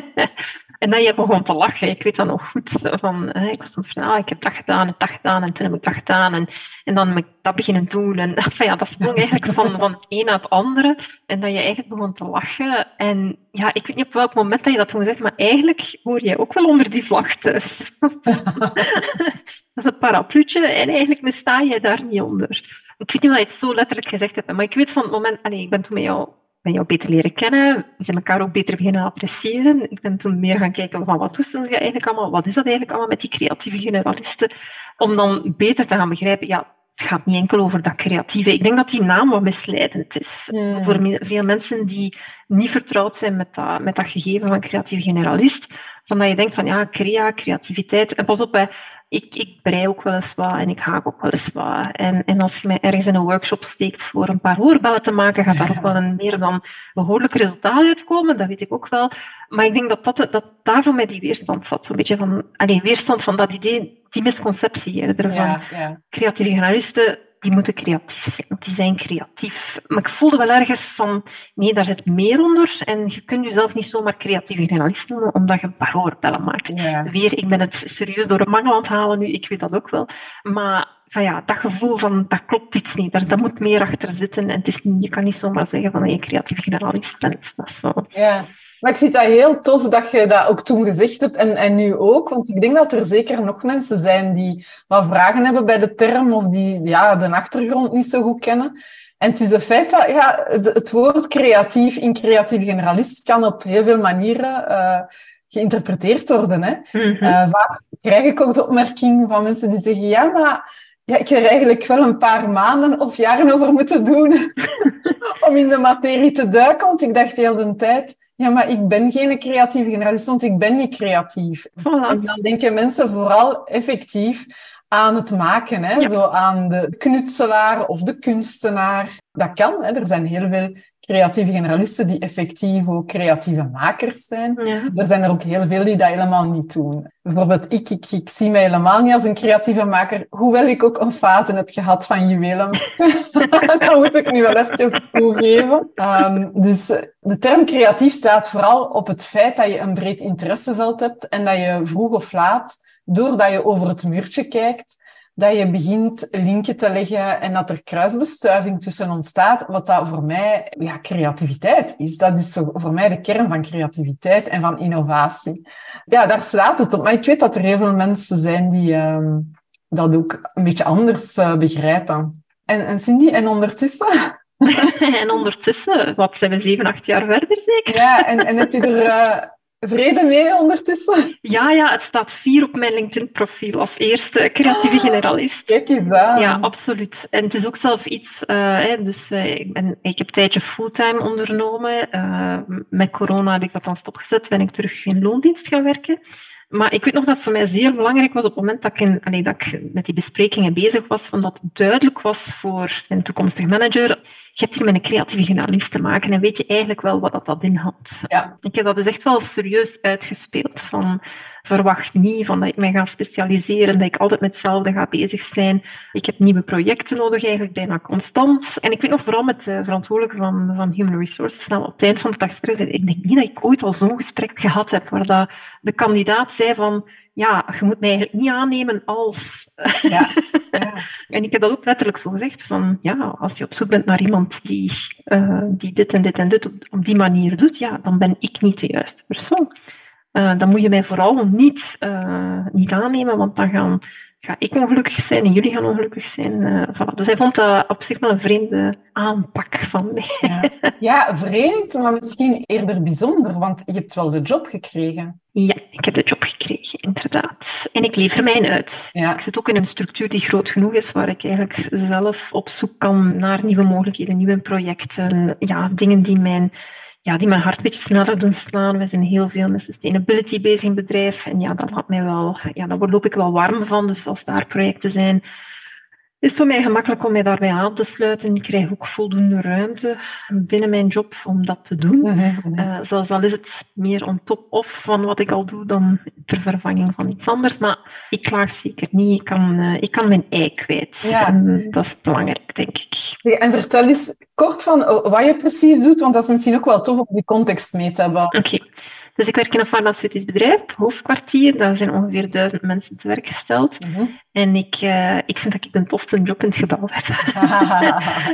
en 0.79 0.89
dan 0.89 1.01
je 1.01 1.13
begon 1.15 1.43
te 1.43 1.53
lachen. 1.53 1.89
Ik 1.89 2.03
weet 2.03 2.15
dat 2.15 2.27
nog 2.27 2.49
goed. 2.49 2.89
Van, 2.99 3.29
hè, 3.31 3.47
ik 3.47 3.57
was 3.57 3.75
het 3.75 3.85
vertellen, 3.85 4.17
ik 4.17 4.29
heb 4.29 4.41
dat 4.41 4.53
gedaan 4.53 4.87
en 4.87 4.95
dat 4.97 5.09
gedaan 5.09 5.43
en 5.43 5.53
toen 5.53 5.65
heb 5.65 5.75
ik 5.75 5.83
dat 5.83 5.93
gedaan. 5.93 6.33
En, 6.33 6.47
en 6.83 6.95
dan 6.95 7.07
heb 7.07 7.17
ik 7.17 7.25
dat 7.41 7.55
beginnen 7.55 7.85
doen. 7.85 8.17
En 8.17 8.35
enfin, 8.45 8.67
ja, 8.67 8.75
dat 8.75 8.87
sprong 8.87 9.15
eigenlijk 9.15 9.45
van, 9.45 9.79
van 9.79 9.91
het 9.91 10.05
een 10.09 10.25
naar 10.25 10.41
het 10.41 10.49
andere. 10.49 10.97
En 11.25 11.39
dat 11.39 11.51
je 11.51 11.57
eigenlijk 11.57 11.89
begon 11.89 12.13
te 12.13 12.23
lachen. 12.23 12.87
En 12.97 13.37
ja, 13.51 13.73
ik 13.73 13.87
weet 13.87 13.95
niet 13.95 14.05
op 14.05 14.13
welk 14.13 14.33
moment 14.33 14.63
dat 14.63 14.73
je 14.73 14.79
dat 14.79 14.89
toen 14.89 14.99
gezegd, 14.99 15.19
maar 15.19 15.33
eigenlijk 15.35 15.99
hoor 16.03 16.23
jij 16.23 16.37
ook 16.37 16.53
wel 16.53 16.65
onder 16.65 16.89
die 16.89 17.05
vlag 17.05 17.35
thuis. 17.35 17.97
dat 17.99 19.83
is 19.83 19.85
een 19.85 19.97
parapluutje 19.97 20.67
en 20.67 20.89
eigenlijk 20.89 21.21
sta 21.45 21.59
je 21.59 21.79
daar 21.79 22.03
niet 22.03 22.21
onder. 22.21 22.49
Ik 22.97 23.11
weet 23.11 23.21
niet 23.21 23.31
of 23.31 23.37
je 23.37 23.43
het 23.43 23.51
zo 23.51 23.73
letterlijk 23.73 24.07
gezegd 24.07 24.35
hebt, 24.35 24.51
maar 24.51 24.63
ik 24.63 24.73
weet 24.73 24.91
van 24.91 25.03
het 25.03 25.11
moment, 25.11 25.43
allez, 25.43 25.59
ik 25.59 25.69
ben 25.69 25.81
toen 25.81 25.93
met 25.93 26.03
jou, 26.03 26.29
ben 26.61 26.73
jou 26.73 26.85
beter 26.85 27.09
leren 27.09 27.33
kennen, 27.33 27.75
we 27.97 28.03
zijn 28.03 28.17
elkaar 28.17 28.41
ook 28.41 28.51
beter 28.51 28.75
beginnen 28.75 29.03
appreciëren. 29.03 29.91
Ik 29.91 30.01
ben 30.01 30.17
toen 30.17 30.39
meer 30.39 30.57
gaan 30.57 30.71
kijken 30.71 31.05
van 31.05 31.17
wat 31.17 31.49
je 31.51 31.77
eigenlijk 31.77 32.07
allemaal, 32.07 32.31
wat 32.31 32.45
is 32.45 32.53
dat 32.53 32.63
eigenlijk 32.63 32.91
allemaal 32.91 33.09
met 33.09 33.21
die 33.21 33.29
creatieve 33.29 33.77
generalisten, 33.77 34.51
om 34.97 35.15
dan 35.15 35.53
beter 35.57 35.85
te 35.87 35.95
gaan 35.95 36.09
begrijpen, 36.09 36.47
ja, 36.47 36.75
het 36.95 37.07
gaat 37.07 37.25
niet 37.25 37.41
enkel 37.41 37.59
over 37.59 37.81
dat 37.81 37.95
creatieve. 37.95 38.53
Ik 38.53 38.63
denk 38.63 38.77
dat 38.77 38.89
die 38.89 39.03
naam 39.03 39.29
wat 39.29 39.41
misleidend 39.41 40.19
is. 40.19 40.49
Mm. 40.51 40.83
Voor 40.83 41.17
veel 41.19 41.43
mensen 41.43 41.87
die 41.87 42.17
niet 42.47 42.69
vertrouwd 42.69 43.15
zijn 43.15 43.35
met 43.35 43.55
dat, 43.55 43.81
met 43.81 43.95
dat 43.95 44.09
gegeven 44.09 44.47
van 44.47 44.59
creatieve 44.59 45.03
generalist. 45.03 45.67
Van 46.03 46.17
dat 46.17 46.27
je 46.27 46.35
denkt 46.35 46.53
van 46.53 46.65
ja, 46.65 46.87
crea, 46.87 47.33
creativiteit. 47.33 48.13
En 48.13 48.25
pas 48.25 48.41
op, 48.41 48.69
ik, 49.15 49.35
ik 49.35 49.61
brei 49.61 49.87
ook 49.87 50.03
wel 50.03 50.13
eens 50.13 50.35
wat 50.35 50.57
en 50.57 50.69
ik 50.69 50.79
haak 50.79 51.07
ook 51.07 51.21
wel 51.21 51.31
eens 51.31 51.49
wat. 51.53 51.87
En, 51.91 52.23
en 52.25 52.41
als 52.41 52.61
je 52.61 52.67
mij 52.67 52.79
ergens 52.79 53.07
in 53.07 53.15
een 53.15 53.21
workshop 53.21 53.63
steekt 53.63 54.03
voor 54.03 54.29
een 54.29 54.39
paar 54.39 54.59
oorbellen 54.59 55.01
te 55.01 55.11
maken, 55.11 55.43
gaat 55.43 55.57
daar 55.57 55.69
ook 55.69 55.81
wel 55.81 55.95
een 55.95 56.15
meer 56.15 56.39
dan 56.39 56.61
behoorlijk 56.93 57.33
resultaat 57.33 57.85
uitkomen. 57.85 58.37
Dat 58.37 58.47
weet 58.47 58.61
ik 58.61 58.73
ook 58.73 58.87
wel. 58.89 59.11
Maar 59.47 59.65
ik 59.65 59.73
denk 59.73 59.89
dat, 59.89 60.03
dat, 60.03 60.27
dat 60.31 60.55
daar 60.63 60.83
voor 60.83 60.95
mij 60.95 61.05
die 61.05 61.19
weerstand 61.19 61.67
zat. 61.67 61.85
Zo'n 61.85 61.95
beetje 61.95 62.17
van, 62.17 62.45
alleen 62.55 62.81
weerstand 62.81 63.23
van 63.23 63.35
dat 63.35 63.53
idee, 63.53 64.03
die 64.09 64.23
misconceptie 64.23 65.01
eerder 65.01 65.31
van 65.31 65.45
ja, 65.45 65.59
ja. 65.71 66.01
creatieve 66.09 66.51
generalisten 66.51 67.19
die 67.45 67.53
moeten 67.53 67.73
creatief 67.73 68.21
zijn. 68.21 68.59
Die 68.59 68.73
zijn 68.73 68.95
creatief. 68.95 69.79
Maar 69.87 69.97
ik 69.97 70.09
voelde 70.09 70.37
wel 70.37 70.49
ergens 70.49 70.81
van, 70.81 71.23
nee, 71.55 71.73
daar 71.73 71.85
zit 71.85 72.05
meer 72.05 72.39
onder. 72.39 72.81
En 72.85 73.03
je 73.07 73.21
kunt 73.25 73.45
jezelf 73.45 73.75
niet 73.75 73.85
zomaar 73.85 74.17
creatieve 74.17 74.61
generalist 74.61 75.09
noemen, 75.09 75.33
omdat 75.33 75.61
je 75.61 75.71
paroolbellen 75.71 76.43
maakt. 76.43 76.73
Weer, 77.11 77.37
ik 77.37 77.47
ben 77.47 77.59
het 77.59 77.83
serieus 77.85 78.27
door 78.27 78.37
de 78.37 78.49
mangel 78.49 78.71
aan 78.71 78.77
het 78.77 78.87
halen 78.87 79.19
nu, 79.19 79.25
ik 79.25 79.47
weet 79.47 79.59
dat 79.59 79.75
ook 79.75 79.89
wel. 79.89 80.07
Maar 80.43 80.87
van 81.05 81.23
ja, 81.23 81.41
dat 81.45 81.57
gevoel 81.57 81.97
van, 81.97 82.25
dat 82.27 82.45
klopt 82.45 82.75
iets 82.75 82.95
niet. 82.95 83.11
Daar, 83.11 83.27
daar 83.27 83.37
moet 83.37 83.59
meer 83.59 83.81
achter 83.81 84.09
zitten. 84.09 84.49
En 84.49 84.57
het 84.57 84.67
is, 84.67 84.79
je 84.99 85.09
kan 85.09 85.23
niet 85.23 85.35
zomaar 85.35 85.67
zeggen 85.67 85.91
van, 85.91 86.09
je 86.09 86.17
creatieve 86.17 86.61
generalist 86.61 87.19
bent. 87.19 87.55
Dat 87.55 87.69
is 87.69 87.79
zo. 87.79 87.93
Ja. 88.09 88.43
Maar 88.85 88.93
ik 88.93 88.99
vind 88.99 89.13
dat 89.13 89.23
heel 89.23 89.61
tof 89.61 89.83
dat 89.83 90.11
je 90.11 90.27
dat 90.27 90.47
ook 90.47 90.61
toen 90.61 90.85
gezegd 90.85 91.21
hebt 91.21 91.35
en, 91.35 91.55
en 91.55 91.75
nu 91.75 91.95
ook. 91.95 92.29
Want 92.29 92.49
ik 92.49 92.61
denk 92.61 92.75
dat 92.75 92.93
er 92.93 93.05
zeker 93.05 93.43
nog 93.43 93.63
mensen 93.63 93.99
zijn 93.99 94.33
die 94.33 94.67
wat 94.87 95.05
vragen 95.05 95.45
hebben 95.45 95.65
bij 95.65 95.79
de 95.79 95.95
term 95.95 96.33
of 96.33 96.43
die 96.43 96.81
ja, 96.83 97.15
de 97.15 97.31
achtergrond 97.31 97.91
niet 97.91 98.09
zo 98.09 98.21
goed 98.21 98.39
kennen. 98.39 98.83
En 99.17 99.31
het 99.31 99.39
is 99.39 99.51
een 99.51 99.59
feit 99.59 99.89
dat 99.89 100.07
ja, 100.07 100.45
het, 100.49 100.91
woord 100.91 101.27
creatief 101.27 101.95
in 101.95 102.13
creatief 102.13 102.63
generalist 102.63 103.23
kan 103.23 103.45
op 103.45 103.63
heel 103.63 103.83
veel 103.83 103.99
manieren 103.99 104.65
uh, 104.69 104.99
geïnterpreteerd 105.47 106.29
worden. 106.29 106.63
Hè? 106.63 106.73
Mm 106.91 107.49
vaak 107.49 107.81
krijg 108.01 108.25
ik 108.25 108.41
ook 108.41 108.53
de 108.53 108.63
opmerking 108.63 109.25
van 109.29 109.43
mensen 109.43 109.69
die 109.69 109.81
zeggen, 109.81 110.07
ja, 110.07 110.23
maar 110.23 110.73
ja, 111.03 111.17
ik 111.17 111.27
heb 111.27 111.43
er 111.43 111.49
eigenlijk 111.49 111.85
wel 111.85 112.03
een 112.03 112.17
paar 112.17 112.49
maanden 112.49 112.99
of 112.99 113.17
jaren 113.17 113.53
over 113.53 113.73
moeten 113.73 114.05
doen 114.05 114.53
om 115.47 115.55
in 115.55 115.67
de 115.67 115.77
materie 115.77 116.31
te 116.31 116.49
duiken. 116.49 116.87
Want 116.87 117.01
ik 117.01 117.13
dacht 117.13 117.35
heel 117.35 117.55
de 117.55 117.75
tijd, 117.75 118.15
ja, 118.35 118.49
maar 118.49 118.69
ik 118.69 118.87
ben 118.87 119.11
geen 119.11 119.39
creatieve 119.39 119.89
generalist, 119.89 120.25
want 120.25 120.43
ik 120.43 120.57
ben 120.57 120.75
niet 120.75 120.95
creatief. 120.95 121.65
En 121.83 122.21
dan 122.21 122.39
denken 122.41 122.73
mensen 122.73 123.09
vooral 123.09 123.65
effectief 123.65 124.45
aan 124.87 125.15
het 125.15 125.31
maken, 125.31 125.83
hè? 125.83 126.09
Zo 126.09 126.21
aan 126.21 126.69
de 126.69 126.95
knutselaar 126.97 127.85
of 127.85 128.01
de 128.01 128.19
kunstenaar. 128.19 129.19
Dat 129.31 129.53
kan, 129.53 129.83
hè? 129.83 129.91
er 129.91 130.07
zijn 130.07 130.25
heel 130.25 130.49
veel 130.49 130.75
creatieve 131.05 131.51
generalisten 131.51 132.07
die 132.07 132.19
effectief 132.19 132.87
ook 132.87 133.07
creatieve 133.07 133.69
makers 133.71 134.25
zijn. 134.25 134.57
Er 134.95 135.05
zijn 135.05 135.23
er 135.23 135.29
ook 135.29 135.41
heel 135.41 135.67
veel 135.67 135.83
die 135.83 135.97
dat 135.97 136.07
helemaal 136.07 136.43
niet 136.43 136.73
doen. 136.73 137.07
Bijvoorbeeld 137.21 137.73
ik, 137.73 137.89
ik, 137.89 138.11
ik 138.11 138.29
zie 138.29 138.49
mij 138.49 138.61
helemaal 138.61 139.01
niet 139.01 139.13
als 139.13 139.23
een 139.23 139.33
creatieve 139.33 139.85
maker, 139.85 140.27
hoewel 140.29 140.67
ik 140.67 140.83
ook 140.83 140.99
een 140.99 141.11
fase 141.11 141.51
heb 141.51 141.69
gehad 141.69 142.05
van 142.05 142.27
juwelen. 142.27 142.71
dat 143.79 143.95
moet 143.95 144.15
ik 144.15 144.31
nu 144.31 144.41
wel 144.41 144.55
even 144.55 145.03
toegeven. 145.11 145.91
Um, 145.95 146.51
dus 146.53 146.85
de 147.19 147.37
term 147.39 147.65
creatief 147.65 148.13
staat 148.13 148.49
vooral 148.49 148.83
op 148.83 149.07
het 149.07 149.25
feit 149.25 149.55
dat 149.55 149.67
je 149.71 149.79
een 149.79 149.93
breed 149.93 150.19
interesseveld 150.21 150.99
hebt 150.99 151.27
en 151.27 151.45
dat 151.45 151.55
je 151.55 151.79
vroeg 151.83 152.11
of 152.11 152.31
laat, 152.31 152.77
doordat 153.03 153.51
je 153.51 153.65
over 153.65 153.87
het 153.87 154.03
muurtje 154.03 154.43
kijkt, 154.43 154.97
dat 155.37 155.57
je 155.57 155.71
begint 155.71 156.27
linken 156.31 156.77
te 156.77 156.89
leggen 156.89 157.41
en 157.41 157.53
dat 157.53 157.69
er 157.69 157.83
kruisbestuiving 157.83 158.81
tussen 158.81 159.09
ontstaat, 159.09 159.65
wat 159.67 159.87
dat 159.87 160.07
voor 160.07 160.23
mij 160.23 160.73
ja, 160.79 160.99
creativiteit 161.01 161.93
is. 161.97 162.17
Dat 162.17 162.37
is 162.37 162.57
voor 162.73 162.93
mij 162.93 163.09
de 163.09 163.21
kern 163.21 163.49
van 163.49 163.61
creativiteit 163.61 164.47
en 164.47 164.61
van 164.61 164.79
innovatie. 164.79 165.67
Ja, 166.05 166.25
daar 166.25 166.41
slaat 166.41 166.79
het 166.79 166.93
op. 166.93 167.03
Maar 167.03 167.13
ik 167.13 167.25
weet 167.25 167.39
dat 167.39 167.55
er 167.55 167.61
heel 167.61 167.77
veel 167.77 167.93
mensen 167.93 168.37
zijn 168.37 168.69
die 168.69 168.93
uh, 168.93 169.37
dat 169.89 170.15
ook 170.15 170.49
een 170.53 170.63
beetje 170.63 170.83
anders 170.83 171.37
uh, 171.37 171.55
begrijpen. 171.55 172.43
En, 172.65 172.85
en 172.85 172.99
Cindy, 172.99 173.29
en 173.29 173.47
ondertussen? 173.47 174.39
en 175.21 175.31
ondertussen, 175.31 176.15
wat 176.15 176.37
zijn 176.37 176.51
we 176.51 176.59
zeven, 176.59 176.85
acht 176.85 177.05
jaar 177.05 177.25
verder 177.25 177.61
zeker? 177.61 177.95
Ja, 177.95 178.27
en, 178.27 178.45
en 178.45 178.57
heb 178.57 178.71
je 178.71 178.81
er 178.81 179.05
uh, 179.05 179.49
vrede 179.79 180.23
mee 180.23 180.55
ondertussen? 180.55 181.37
Ja, 181.41 181.71
ja, 181.71 181.91
het 181.91 182.01
staat 182.01 182.31
vier 182.31 182.63
op 182.63 182.75
mijn 182.75 182.93
LinkedIn-profiel 182.93 183.79
als 183.79 183.97
eerste 183.97 184.49
creatieve 184.53 184.99
generalist. 184.99 185.65
Kijk 185.65 185.89
eens 185.89 186.11
aan. 186.11 186.39
Ja, 186.39 186.57
absoluut. 186.61 187.27
En 187.29 187.43
het 187.43 187.53
is 187.53 187.67
ook 187.67 187.75
zelf 187.75 188.05
iets, 188.05 188.43
uh, 188.47 188.55
hè, 188.79 189.01
dus 189.01 189.31
uh, 189.31 189.55
ik, 189.55 189.73
ben, 189.73 189.97
ik 190.01 190.17
heb 190.17 190.27
een 190.27 190.33
tijdje 190.33 190.61
fulltime 190.61 191.19
ondernomen. 191.19 192.07
Uh, 192.11 192.57
met 192.89 193.09
corona 193.09 193.51
heb 193.51 193.63
ik 193.63 193.73
dat 193.73 193.83
dan 193.83 193.95
stopgezet, 193.95 194.49
ben 194.49 194.61
ik 194.61 194.71
terug 194.71 195.05
in 195.05 195.21
loondienst 195.21 195.67
gaan 195.67 195.83
werken. 195.83 196.19
Maar 196.69 196.93
ik 196.93 197.05
weet 197.05 197.13
nog 197.13 197.25
dat 197.25 197.35
het 197.35 197.43
voor 197.43 197.53
mij 197.53 197.65
zeer 197.65 197.95
belangrijk 197.95 198.33
was 198.33 198.45
op 198.45 198.55
het 198.55 198.59
moment 198.59 198.81
dat 198.81 198.91
ik, 198.91 198.99
in, 198.99 199.19
allee, 199.23 199.43
dat 199.43 199.53
ik 199.53 199.81
met 199.93 200.05
die 200.05 200.13
besprekingen 200.13 200.73
bezig 200.73 201.07
was, 201.07 201.27
van 201.27 201.41
dat 201.41 201.59
het 201.61 201.75
duidelijk 201.75 202.21
was 202.21 202.43
voor 202.43 203.01
een 203.09 203.23
toekomstig 203.23 203.65
manager, 203.65 204.19
je 204.57 204.63
hebt 204.63 204.75
hier 204.75 204.85
met 204.85 204.95
een 204.95 205.01
creatieve 205.01 205.43
generalist 205.43 205.91
te 205.91 206.01
maken 206.01 206.31
en 206.31 206.39
weet 206.39 206.57
je 206.57 206.65
eigenlijk 206.67 207.01
wel 207.01 207.19
wat 207.19 207.31
dat, 207.31 207.45
dat 207.45 207.63
inhoudt. 207.63 208.23
Ja. 208.27 208.57
Ik 208.61 208.75
heb 208.75 208.85
dat 208.85 208.95
dus 208.95 209.05
echt 209.05 209.23
wel 209.23 209.39
serieus 209.39 210.01
uitgespeeld 210.01 210.81
van 210.81 211.21
verwacht 211.61 212.13
niet 212.13 212.45
van 212.45 212.59
dat 212.59 212.69
ik 212.69 212.75
mij 212.75 212.91
ga 212.91 213.05
specialiseren, 213.05 213.97
dat 213.97 214.07
ik 214.07 214.17
altijd 214.17 214.41
met 214.41 214.49
hetzelfde 214.49 214.91
ga 214.91 215.07
bezig 215.09 215.41
zijn. 215.41 215.81
Ik 216.11 216.25
heb 216.25 216.39
nieuwe 216.39 216.61
projecten 216.61 217.17
nodig, 217.17 217.43
eigenlijk 217.43 217.73
bijna 217.73 217.99
constant. 217.99 218.77
En 218.81 218.91
ik 218.91 219.01
weet 219.01 219.11
nog 219.11 219.21
vooral 219.21 219.43
met 219.43 219.63
de 219.63 219.83
verantwoordelijke 219.83 220.37
van, 220.37 220.73
van 220.75 220.91
Human 220.91 221.19
Resources, 221.19 221.67
nou, 221.67 221.83
op 221.83 221.91
het 221.91 222.03
eind 222.03 222.19
van 222.19 222.31
de 222.31 222.37
dag 222.37 222.59
ik 222.61 223.05
denk 223.05 223.23
niet 223.23 223.35
dat 223.35 223.43
ik 223.43 223.65
ooit 223.65 223.83
al 223.83 223.93
zo'n 223.93 224.15
gesprek 224.15 224.59
gehad 224.59 224.91
heb, 224.91 225.09
waar 225.09 225.25
dat 225.25 225.53
de 225.81 225.91
kandidaat 225.91 226.53
zei 226.53 226.75
van, 226.75 227.09
ja, 227.35 227.65
je 227.79 227.85
moet 227.85 227.99
mij 227.99 228.09
eigenlijk 228.09 228.39
niet 228.39 228.51
aannemen 228.51 229.01
als... 229.05 229.71
Ja, 230.01 230.09
ja. 230.71 230.93
en 231.29 231.43
ik 231.43 231.51
heb 231.51 231.61
dat 231.61 231.71
ook 231.71 231.85
letterlijk 231.85 232.17
zo 232.17 232.29
gezegd, 232.29 232.63
van 232.63 232.97
ja, 233.01 233.35
als 233.39 233.57
je 233.57 233.63
op 233.63 233.73
zoek 233.73 233.89
bent 233.89 234.05
naar 234.05 234.21
iemand 234.21 234.67
die, 234.67 234.91
uh, 235.25 235.63
die 235.67 235.93
dit 235.93 236.13
en 236.13 236.21
dit 236.21 236.39
en 236.39 236.49
dit 236.49 236.65
op, 236.65 236.73
op 236.89 237.05
die 237.05 237.15
manier 237.15 237.57
doet, 237.57 237.77
ja, 237.77 237.99
dan 238.01 238.17
ben 238.17 238.35
ik 238.39 238.61
niet 238.61 238.79
de 238.79 238.87
juiste 238.87 239.23
persoon. 239.27 239.71
Uh, 240.31 240.57
dan 240.57 240.69
moet 240.69 240.81
je 240.81 240.89
mij 240.89 241.03
vooral 241.03 241.47
niet, 241.47 241.95
uh, 241.99 242.65
niet 242.71 242.91
aannemen, 242.91 243.37
want 243.37 243.55
dan 243.55 243.69
gaan, 243.69 243.99
ga 244.45 244.55
ik 244.59 244.75
ongelukkig 244.75 245.13
zijn 245.13 245.45
en 245.45 245.53
jullie 245.53 245.71
gaan 245.71 245.85
ongelukkig 245.85 246.25
zijn. 246.25 246.61
Uh, 246.61 246.83
voilà. 246.87 247.13
Dus 247.15 247.27
hij 247.27 247.37
vond 247.37 247.55
dat 247.55 247.87
op 247.87 248.03
zich 248.03 248.19
wel 248.19 248.31
een 248.31 248.39
vreemde 248.39 248.95
aanpak 249.13 249.75
van 249.75 250.13
mij. 250.13 250.23
Ja. 250.39 250.69
ja, 250.99 251.37
vreemd, 251.37 251.93
maar 251.93 252.13
misschien 252.13 252.63
eerder 252.65 253.03
bijzonder, 253.03 253.59
want 253.59 253.81
je 253.85 253.91
hebt 253.91 254.15
wel 254.15 254.29
de 254.29 254.41
job 254.41 254.65
gekregen. 254.65 255.41
Ja, 255.51 255.75
ik 255.91 256.05
heb 256.05 256.13
de 256.13 256.21
job 256.21 256.43
gekregen, 256.43 256.99
inderdaad. 256.99 257.89
En 257.93 258.03
ik 258.03 258.15
lever 258.15 258.43
mij 258.43 258.69
uit. 258.69 259.09
Ja. 259.11 259.33
Ik 259.33 259.39
zit 259.39 259.57
ook 259.57 259.69
in 259.69 259.75
een 259.75 259.85
structuur 259.85 260.29
die 260.29 260.39
groot 260.39 260.69
genoeg 260.69 260.93
is, 260.93 261.11
waar 261.11 261.29
ik 261.29 261.43
eigenlijk 261.43 261.87
zelf 261.91 262.53
op 262.53 262.69
zoek 262.69 262.93
kan 262.97 263.37
naar 263.37 263.65
nieuwe 263.65 263.83
mogelijkheden, 263.83 264.37
nieuwe 264.37 264.59
projecten, 264.59 265.55
ja, 265.59 265.89
dingen 265.93 266.21
die 266.21 266.39
mijn 266.39 266.71
ja, 267.25 267.37
die 267.37 267.47
mijn 267.47 267.61
hart 267.61 267.77
een 267.77 267.83
beetje 267.83 268.01
sneller 268.01 268.39
doen 268.39 268.51
slaan. 268.51 268.97
We 268.97 269.07
zijn 269.07 269.21
heel 269.21 269.49
veel 269.49 269.69
met 269.69 269.81
sustainability 269.81 270.61
bezig 270.61 270.81
in 270.81 270.95
het 270.95 271.05
bedrijf. 271.05 271.45
En 271.45 271.59
ja, 271.59 271.73
dat 271.73 271.91
laat 271.91 272.09
mij 272.09 272.23
wel, 272.23 272.59
ja, 272.73 272.87
daar 272.87 273.09
loop 273.09 273.25
ik 273.25 273.33
wel 273.33 273.51
warm 273.51 273.83
van. 273.83 274.07
Dus 274.07 274.27
als 274.27 274.43
daar 274.43 274.67
projecten 274.67 275.09
zijn 275.09 275.43
is 276.45 276.51
het 276.51 276.59
voor 276.59 276.67
mij 276.67 276.81
gemakkelijk 276.81 277.25
om 277.25 277.31
mij 277.31 277.43
daarbij 277.43 277.71
aan 277.71 277.93
te 277.93 278.03
sluiten. 278.03 278.55
Ik 278.55 278.61
krijg 278.61 278.91
ook 278.91 279.07
voldoende 279.07 279.61
ruimte 279.61 280.17
binnen 280.53 280.89
mijn 280.89 281.07
job 281.07 281.35
om 281.43 281.65
dat 281.65 281.85
te 281.85 281.95
doen. 281.95 282.37
Uh, 282.73 282.97
zelfs 283.01 283.31
al 283.31 283.43
is 283.43 283.51
het 283.51 283.91
meer 283.93 284.25
on 284.25 284.41
top 284.43 284.67
of 284.69 285.03
van 285.03 285.25
wat 285.25 285.39
ik 285.39 285.51
al 285.51 285.65
doe 285.65 285.85
dan 285.85 286.19
ter 286.45 286.59
vervanging 286.59 287.13
van 287.13 287.29
iets 287.29 287.47
anders. 287.47 287.77
Maar 287.77 288.27
ik 288.29 288.41
klaag 288.41 288.71
zeker 288.71 289.07
niet. 289.11 289.39
Ik 289.39 289.45
kan, 289.45 289.79
uh, 289.79 290.01
ik 290.01 290.11
kan 290.11 290.27
mijn 290.27 290.45
ei 290.49 290.73
kwijt. 290.73 291.25
Ja. 291.29 291.47
En 291.47 291.87
dat 291.89 292.05
is 292.05 292.21
belangrijk, 292.21 292.75
denk 292.75 292.97
ik. 292.97 293.53
en 293.59 293.71
vertel 293.71 294.07
eens 294.07 294.33
kort 294.55 294.83
van 294.83 294.99
wat 295.23 295.45
je 295.45 295.57
precies 295.57 296.03
doet, 296.03 296.19
want 296.19 296.33
dat 296.33 296.43
is 296.43 296.49
misschien 296.49 296.75
ook 296.75 296.85
wel 296.85 297.01
tof 297.01 297.19
om 297.19 297.27
die 297.29 297.43
context 297.43 297.93
mee 297.93 298.11
te 298.11 298.21
hebben. 298.21 298.41
Oké. 298.43 298.77
Dus 299.35 299.47
ik 299.47 299.55
werk 299.55 299.73
in 299.73 299.79
een 299.79 299.85
farmaceutisch 299.85 300.45
bedrijf, 300.45 300.81
hoofdkwartier. 300.97 301.77
Daar 301.77 301.95
zijn 301.95 302.13
ongeveer 302.13 302.51
duizend 302.51 302.81
mensen 302.81 303.17
te 303.17 303.27
werk 303.27 303.47
gesteld. 303.47 303.99
Mhm. 303.99 304.25
En 304.51 304.75
ik, 304.75 305.01
uh, 305.01 305.37
ik 305.37 305.59
vind 305.59 305.73
dat 305.73 305.85
ik 305.85 305.93
de 305.93 306.03
tofste 306.03 306.41
job 306.41 306.61
in 306.61 306.69
het 306.69 306.77
gebouw 306.77 307.07
heb. 307.11 307.25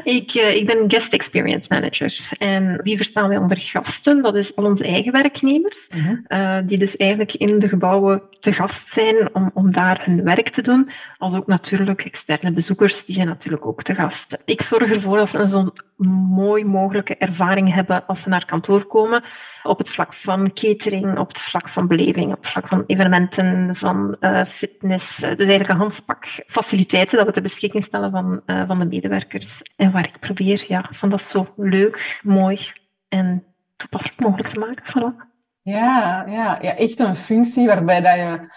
ik, 0.17 0.33
uh, 0.33 0.55
ik 0.55 0.67
ben 0.67 0.91
guest 0.91 1.13
experience 1.13 1.73
manager. 1.73 2.31
En 2.37 2.79
wie 2.83 2.97
verstaan 2.97 3.27
wij 3.27 3.37
onder 3.37 3.57
gasten? 3.57 4.21
Dat 4.21 4.35
is 4.35 4.55
al 4.55 4.65
onze 4.65 4.85
eigen 4.85 5.11
werknemers. 5.11 5.89
Mhm. 5.89 6.15
uh, 6.27 6.57
die 6.65 6.77
dus 6.77 6.97
eigenlijk 6.97 7.33
in 7.33 7.59
de 7.59 7.67
gebouwen 7.67 8.21
te 8.29 8.53
gast 8.53 8.89
zijn 8.89 9.35
om, 9.35 9.51
om 9.53 9.71
daar 9.71 10.01
hun 10.03 10.23
werk 10.23 10.49
te 10.49 10.61
doen. 10.61 10.89
Als 11.17 11.35
ook 11.35 11.47
natuurlijk 11.47 12.05
externe 12.05 12.51
bezoekers, 12.51 13.05
die 13.05 13.15
zijn 13.15 13.27
natuurlijk 13.27 13.65
ook 13.65 13.83
te 13.83 13.95
gast. 13.95 14.41
Ik 14.45 14.61
zorg 14.61 14.91
ervoor 14.91 15.17
dat 15.17 15.29
ze 15.29 15.47
zo'n 15.47 15.73
mooi 16.09 16.65
mogelijke 16.65 17.17
ervaring 17.17 17.73
hebben 17.73 18.05
als 18.05 18.21
ze 18.21 18.29
naar 18.29 18.45
kantoor 18.45 18.85
komen. 18.85 19.23
Op 19.63 19.77
het 19.77 19.89
vlak 19.89 20.13
van 20.13 20.53
catering, 20.53 21.17
op 21.17 21.27
het 21.27 21.41
vlak 21.41 21.69
van 21.69 21.87
beleving, 21.87 22.31
op 22.31 22.37
het 22.37 22.47
vlak 22.47 22.67
van 22.67 22.83
evenementen, 22.87 23.75
van 23.75 24.15
uh, 24.19 24.43
fitness. 24.43 25.19
Dus 25.19 25.37
eigenlijk 25.37 25.69
een 25.69 25.75
handspak 25.75 26.25
faciliteiten 26.47 27.17
dat 27.17 27.25
we 27.25 27.33
ter 27.33 27.41
beschikking 27.41 27.83
stellen 27.83 28.11
van, 28.11 28.41
uh, 28.45 28.63
van 28.67 28.79
de 28.79 28.85
medewerkers. 28.85 29.73
En 29.77 29.91
waar 29.91 30.07
ik 30.07 30.19
probeer 30.19 30.65
ja, 30.67 30.85
van 30.89 31.09
dat 31.09 31.21
zo 31.21 31.47
leuk, 31.55 32.19
mooi 32.23 32.59
en 33.09 33.43
toepasselijk 33.75 34.21
mogelijk 34.21 34.49
te 34.49 34.59
maken. 34.59 34.83
Voilà. 34.85 35.29
Ja, 35.63 36.25
ja, 36.27 36.57
ja, 36.61 36.75
echt 36.75 36.99
een 36.99 37.15
functie 37.15 37.67
waarbij 37.67 38.01
dat 38.01 38.15
je 38.15 38.53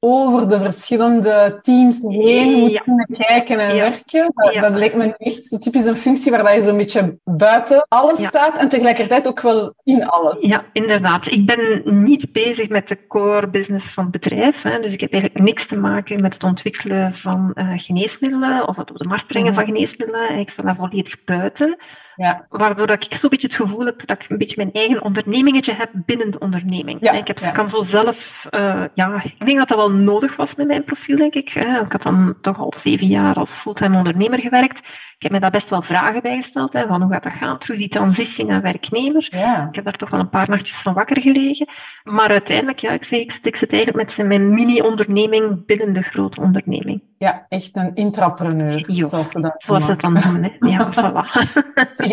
over 0.00 0.48
de 0.48 0.60
verschillende 0.60 1.58
teams 1.62 2.02
heen 2.02 2.58
moet 2.58 2.82
kunnen 2.82 3.06
kijken 3.12 3.58
en 3.58 3.76
werken. 3.76 4.32
Dat, 4.34 4.54
dat, 4.54 4.72
lijkt 4.72 4.94
me 4.94 5.14
echt 5.16 5.46
zo 5.46 5.58
typisch 5.58 5.84
een 5.84 5.96
functie 5.96 6.30
waar 6.30 6.56
je 6.56 6.62
zo'n 6.62 6.76
beetje 6.76 7.18
buiten 7.24 7.86
alles 7.88 8.24
staat 8.26 8.56
en 8.56 8.68
tegelijkertijd 8.68 9.26
ook 9.26 9.40
wel 9.40 9.74
in 9.84 10.06
alles. 10.06 10.46
Ja, 10.46 10.62
inderdaad. 10.72 11.30
Ik 11.30 11.46
ben 11.46 11.82
niet 12.04 12.32
bezig 12.32 12.68
met 12.68 12.88
de 12.88 13.06
core 13.06 13.48
business 13.48 13.94
van 13.94 14.02
het 14.02 14.12
bedrijf. 14.12 14.62
Hè. 14.62 14.78
Dus 14.78 14.92
ik 14.92 15.00
heb 15.00 15.12
eigenlijk 15.12 15.44
niks 15.44 15.66
te 15.66 15.76
maken 15.76 16.20
met 16.20 16.34
het 16.34 16.44
ontwikkelen 16.44 17.12
van 17.12 17.50
uh, 17.54 17.72
geneesmiddelen 17.76 18.68
of 18.68 18.76
het 18.76 18.90
op 18.90 18.98
de 18.98 19.06
markt 19.06 19.26
brengen 19.26 19.54
van 19.54 19.64
geneesmiddelen. 19.64 20.38
Ik 20.38 20.48
sta 20.48 20.62
daar 20.62 20.76
volledig 20.76 21.24
buiten. 21.24 21.76
Ja. 22.16 22.46
Waardoor 22.48 22.86
dat 22.86 23.04
ik 23.04 23.14
zo'n 23.14 23.30
beetje 23.30 23.46
het 23.46 23.56
gevoel 23.56 23.84
heb 23.84 24.06
dat 24.06 24.22
ik 24.22 24.30
een 24.30 24.38
beetje 24.38 24.56
mijn 24.56 24.72
eigen 24.72 25.02
ondernemingetje 25.02 25.72
heb 25.72 25.90
binnen 25.92 26.30
de 26.30 26.38
onderneming. 26.38 26.98
Ja. 27.00 27.12
Ik 27.12 27.26
heb, 27.26 27.50
kan 27.52 27.70
zo 27.70 27.82
zelf... 27.82 28.46
Uh, 28.50 28.84
ja, 28.94 29.22
ik 29.38 29.46
denk 29.46 29.58
dat 29.58 29.68
dat 29.68 29.78
wel 29.78 29.85
nodig 29.90 30.36
was 30.36 30.54
met 30.54 30.66
mijn 30.66 30.84
profiel, 30.84 31.16
denk 31.16 31.34
ik. 31.34 31.54
Ik 31.54 31.92
had 31.92 32.02
dan 32.02 32.34
toch 32.40 32.58
al 32.58 32.72
zeven 32.76 33.06
jaar 33.06 33.34
als 33.34 33.56
fulltime 33.56 33.96
ondernemer 33.96 34.40
gewerkt. 34.40 34.78
Ik 35.16 35.22
heb 35.22 35.32
me 35.32 35.40
daar 35.40 35.50
best 35.50 35.70
wel 35.70 35.82
vragen 35.82 36.22
bij 36.22 36.36
gesteld. 36.36 36.72
Hè, 36.72 36.86
van 36.86 37.02
hoe 37.02 37.12
gaat 37.12 37.22
dat 37.22 37.32
gaan? 37.32 37.58
Terug 37.58 37.78
die 37.78 37.88
transitie 37.88 38.44
naar 38.44 38.62
werknemer. 38.62 39.28
Ja. 39.30 39.68
Ik 39.68 39.74
heb 39.74 39.84
daar 39.84 39.96
toch 39.96 40.10
wel 40.10 40.20
een 40.20 40.30
paar 40.30 40.48
nachtjes 40.48 40.80
van 40.80 40.94
wakker 40.94 41.20
gelegen. 41.20 41.66
Maar 42.04 42.30
uiteindelijk, 42.30 42.78
ja, 42.78 42.90
ik, 42.90 43.04
zeg, 43.04 43.20
ik, 43.20 43.32
zit, 43.32 43.46
ik 43.46 43.56
zit 43.56 43.72
eigenlijk 43.72 44.16
met 44.16 44.26
mijn 44.26 44.48
mini-onderneming 44.48 45.66
binnen 45.66 45.92
de 45.92 46.02
grote 46.02 46.40
onderneming. 46.40 47.05
Ja, 47.18 47.46
echt 47.48 47.70
een 47.72 47.94
intrapreneur, 47.94 48.84
zoals 48.86 49.30
ze 49.30 49.40
dat 49.40 49.54
Zoals 49.56 49.88
het 49.88 50.00
dan 50.00 50.16
hè. 50.16 50.48
Ja, 50.58 50.88
voilà. 50.96 51.46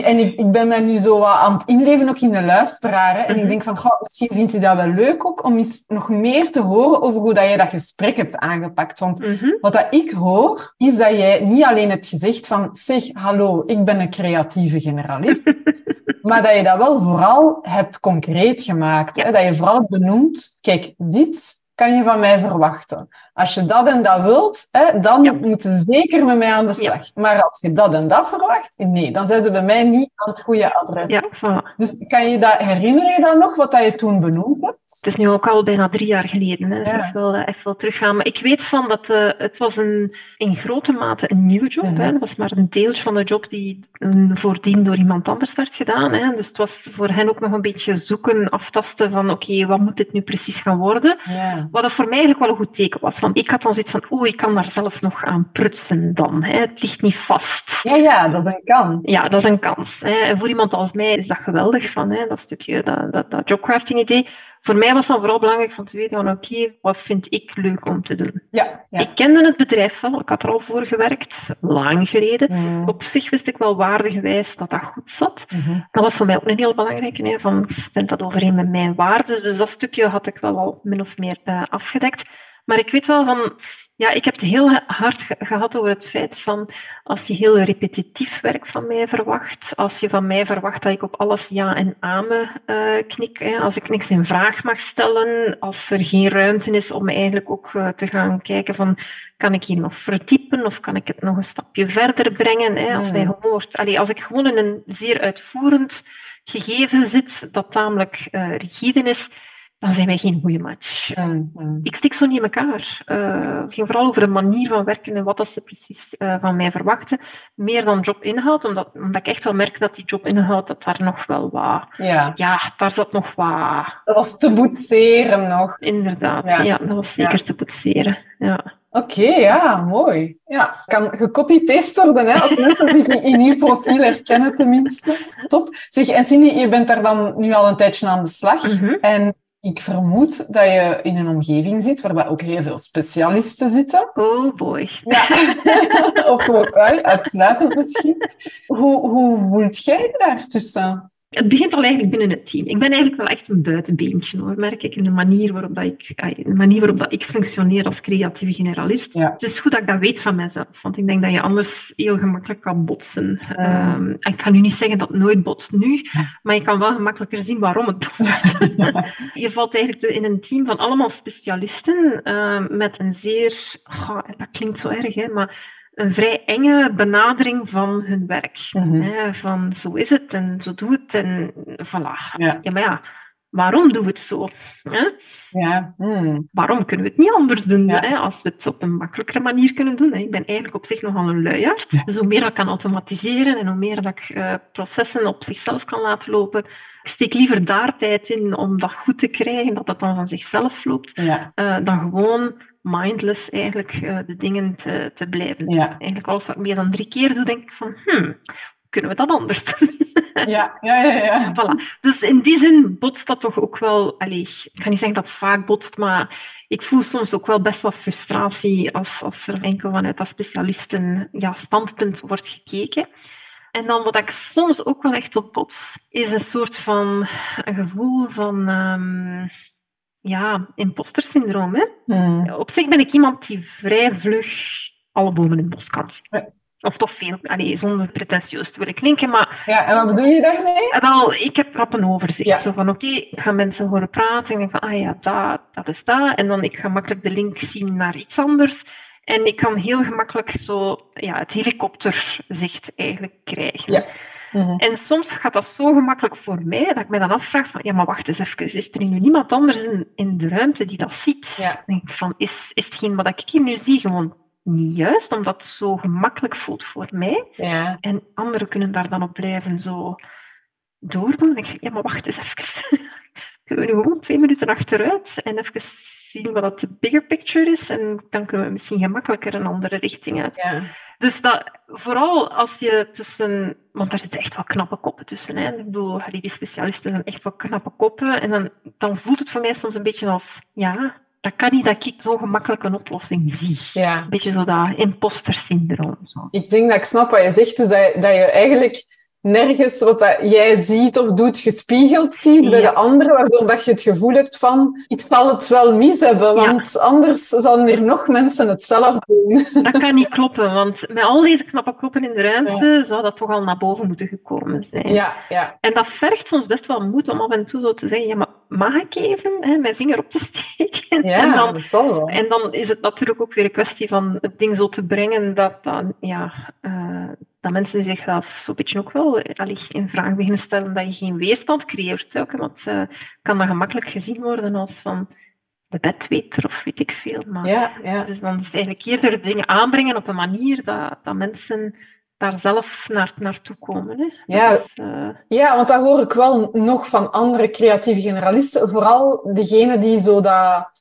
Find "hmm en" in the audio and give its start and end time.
138.78-139.36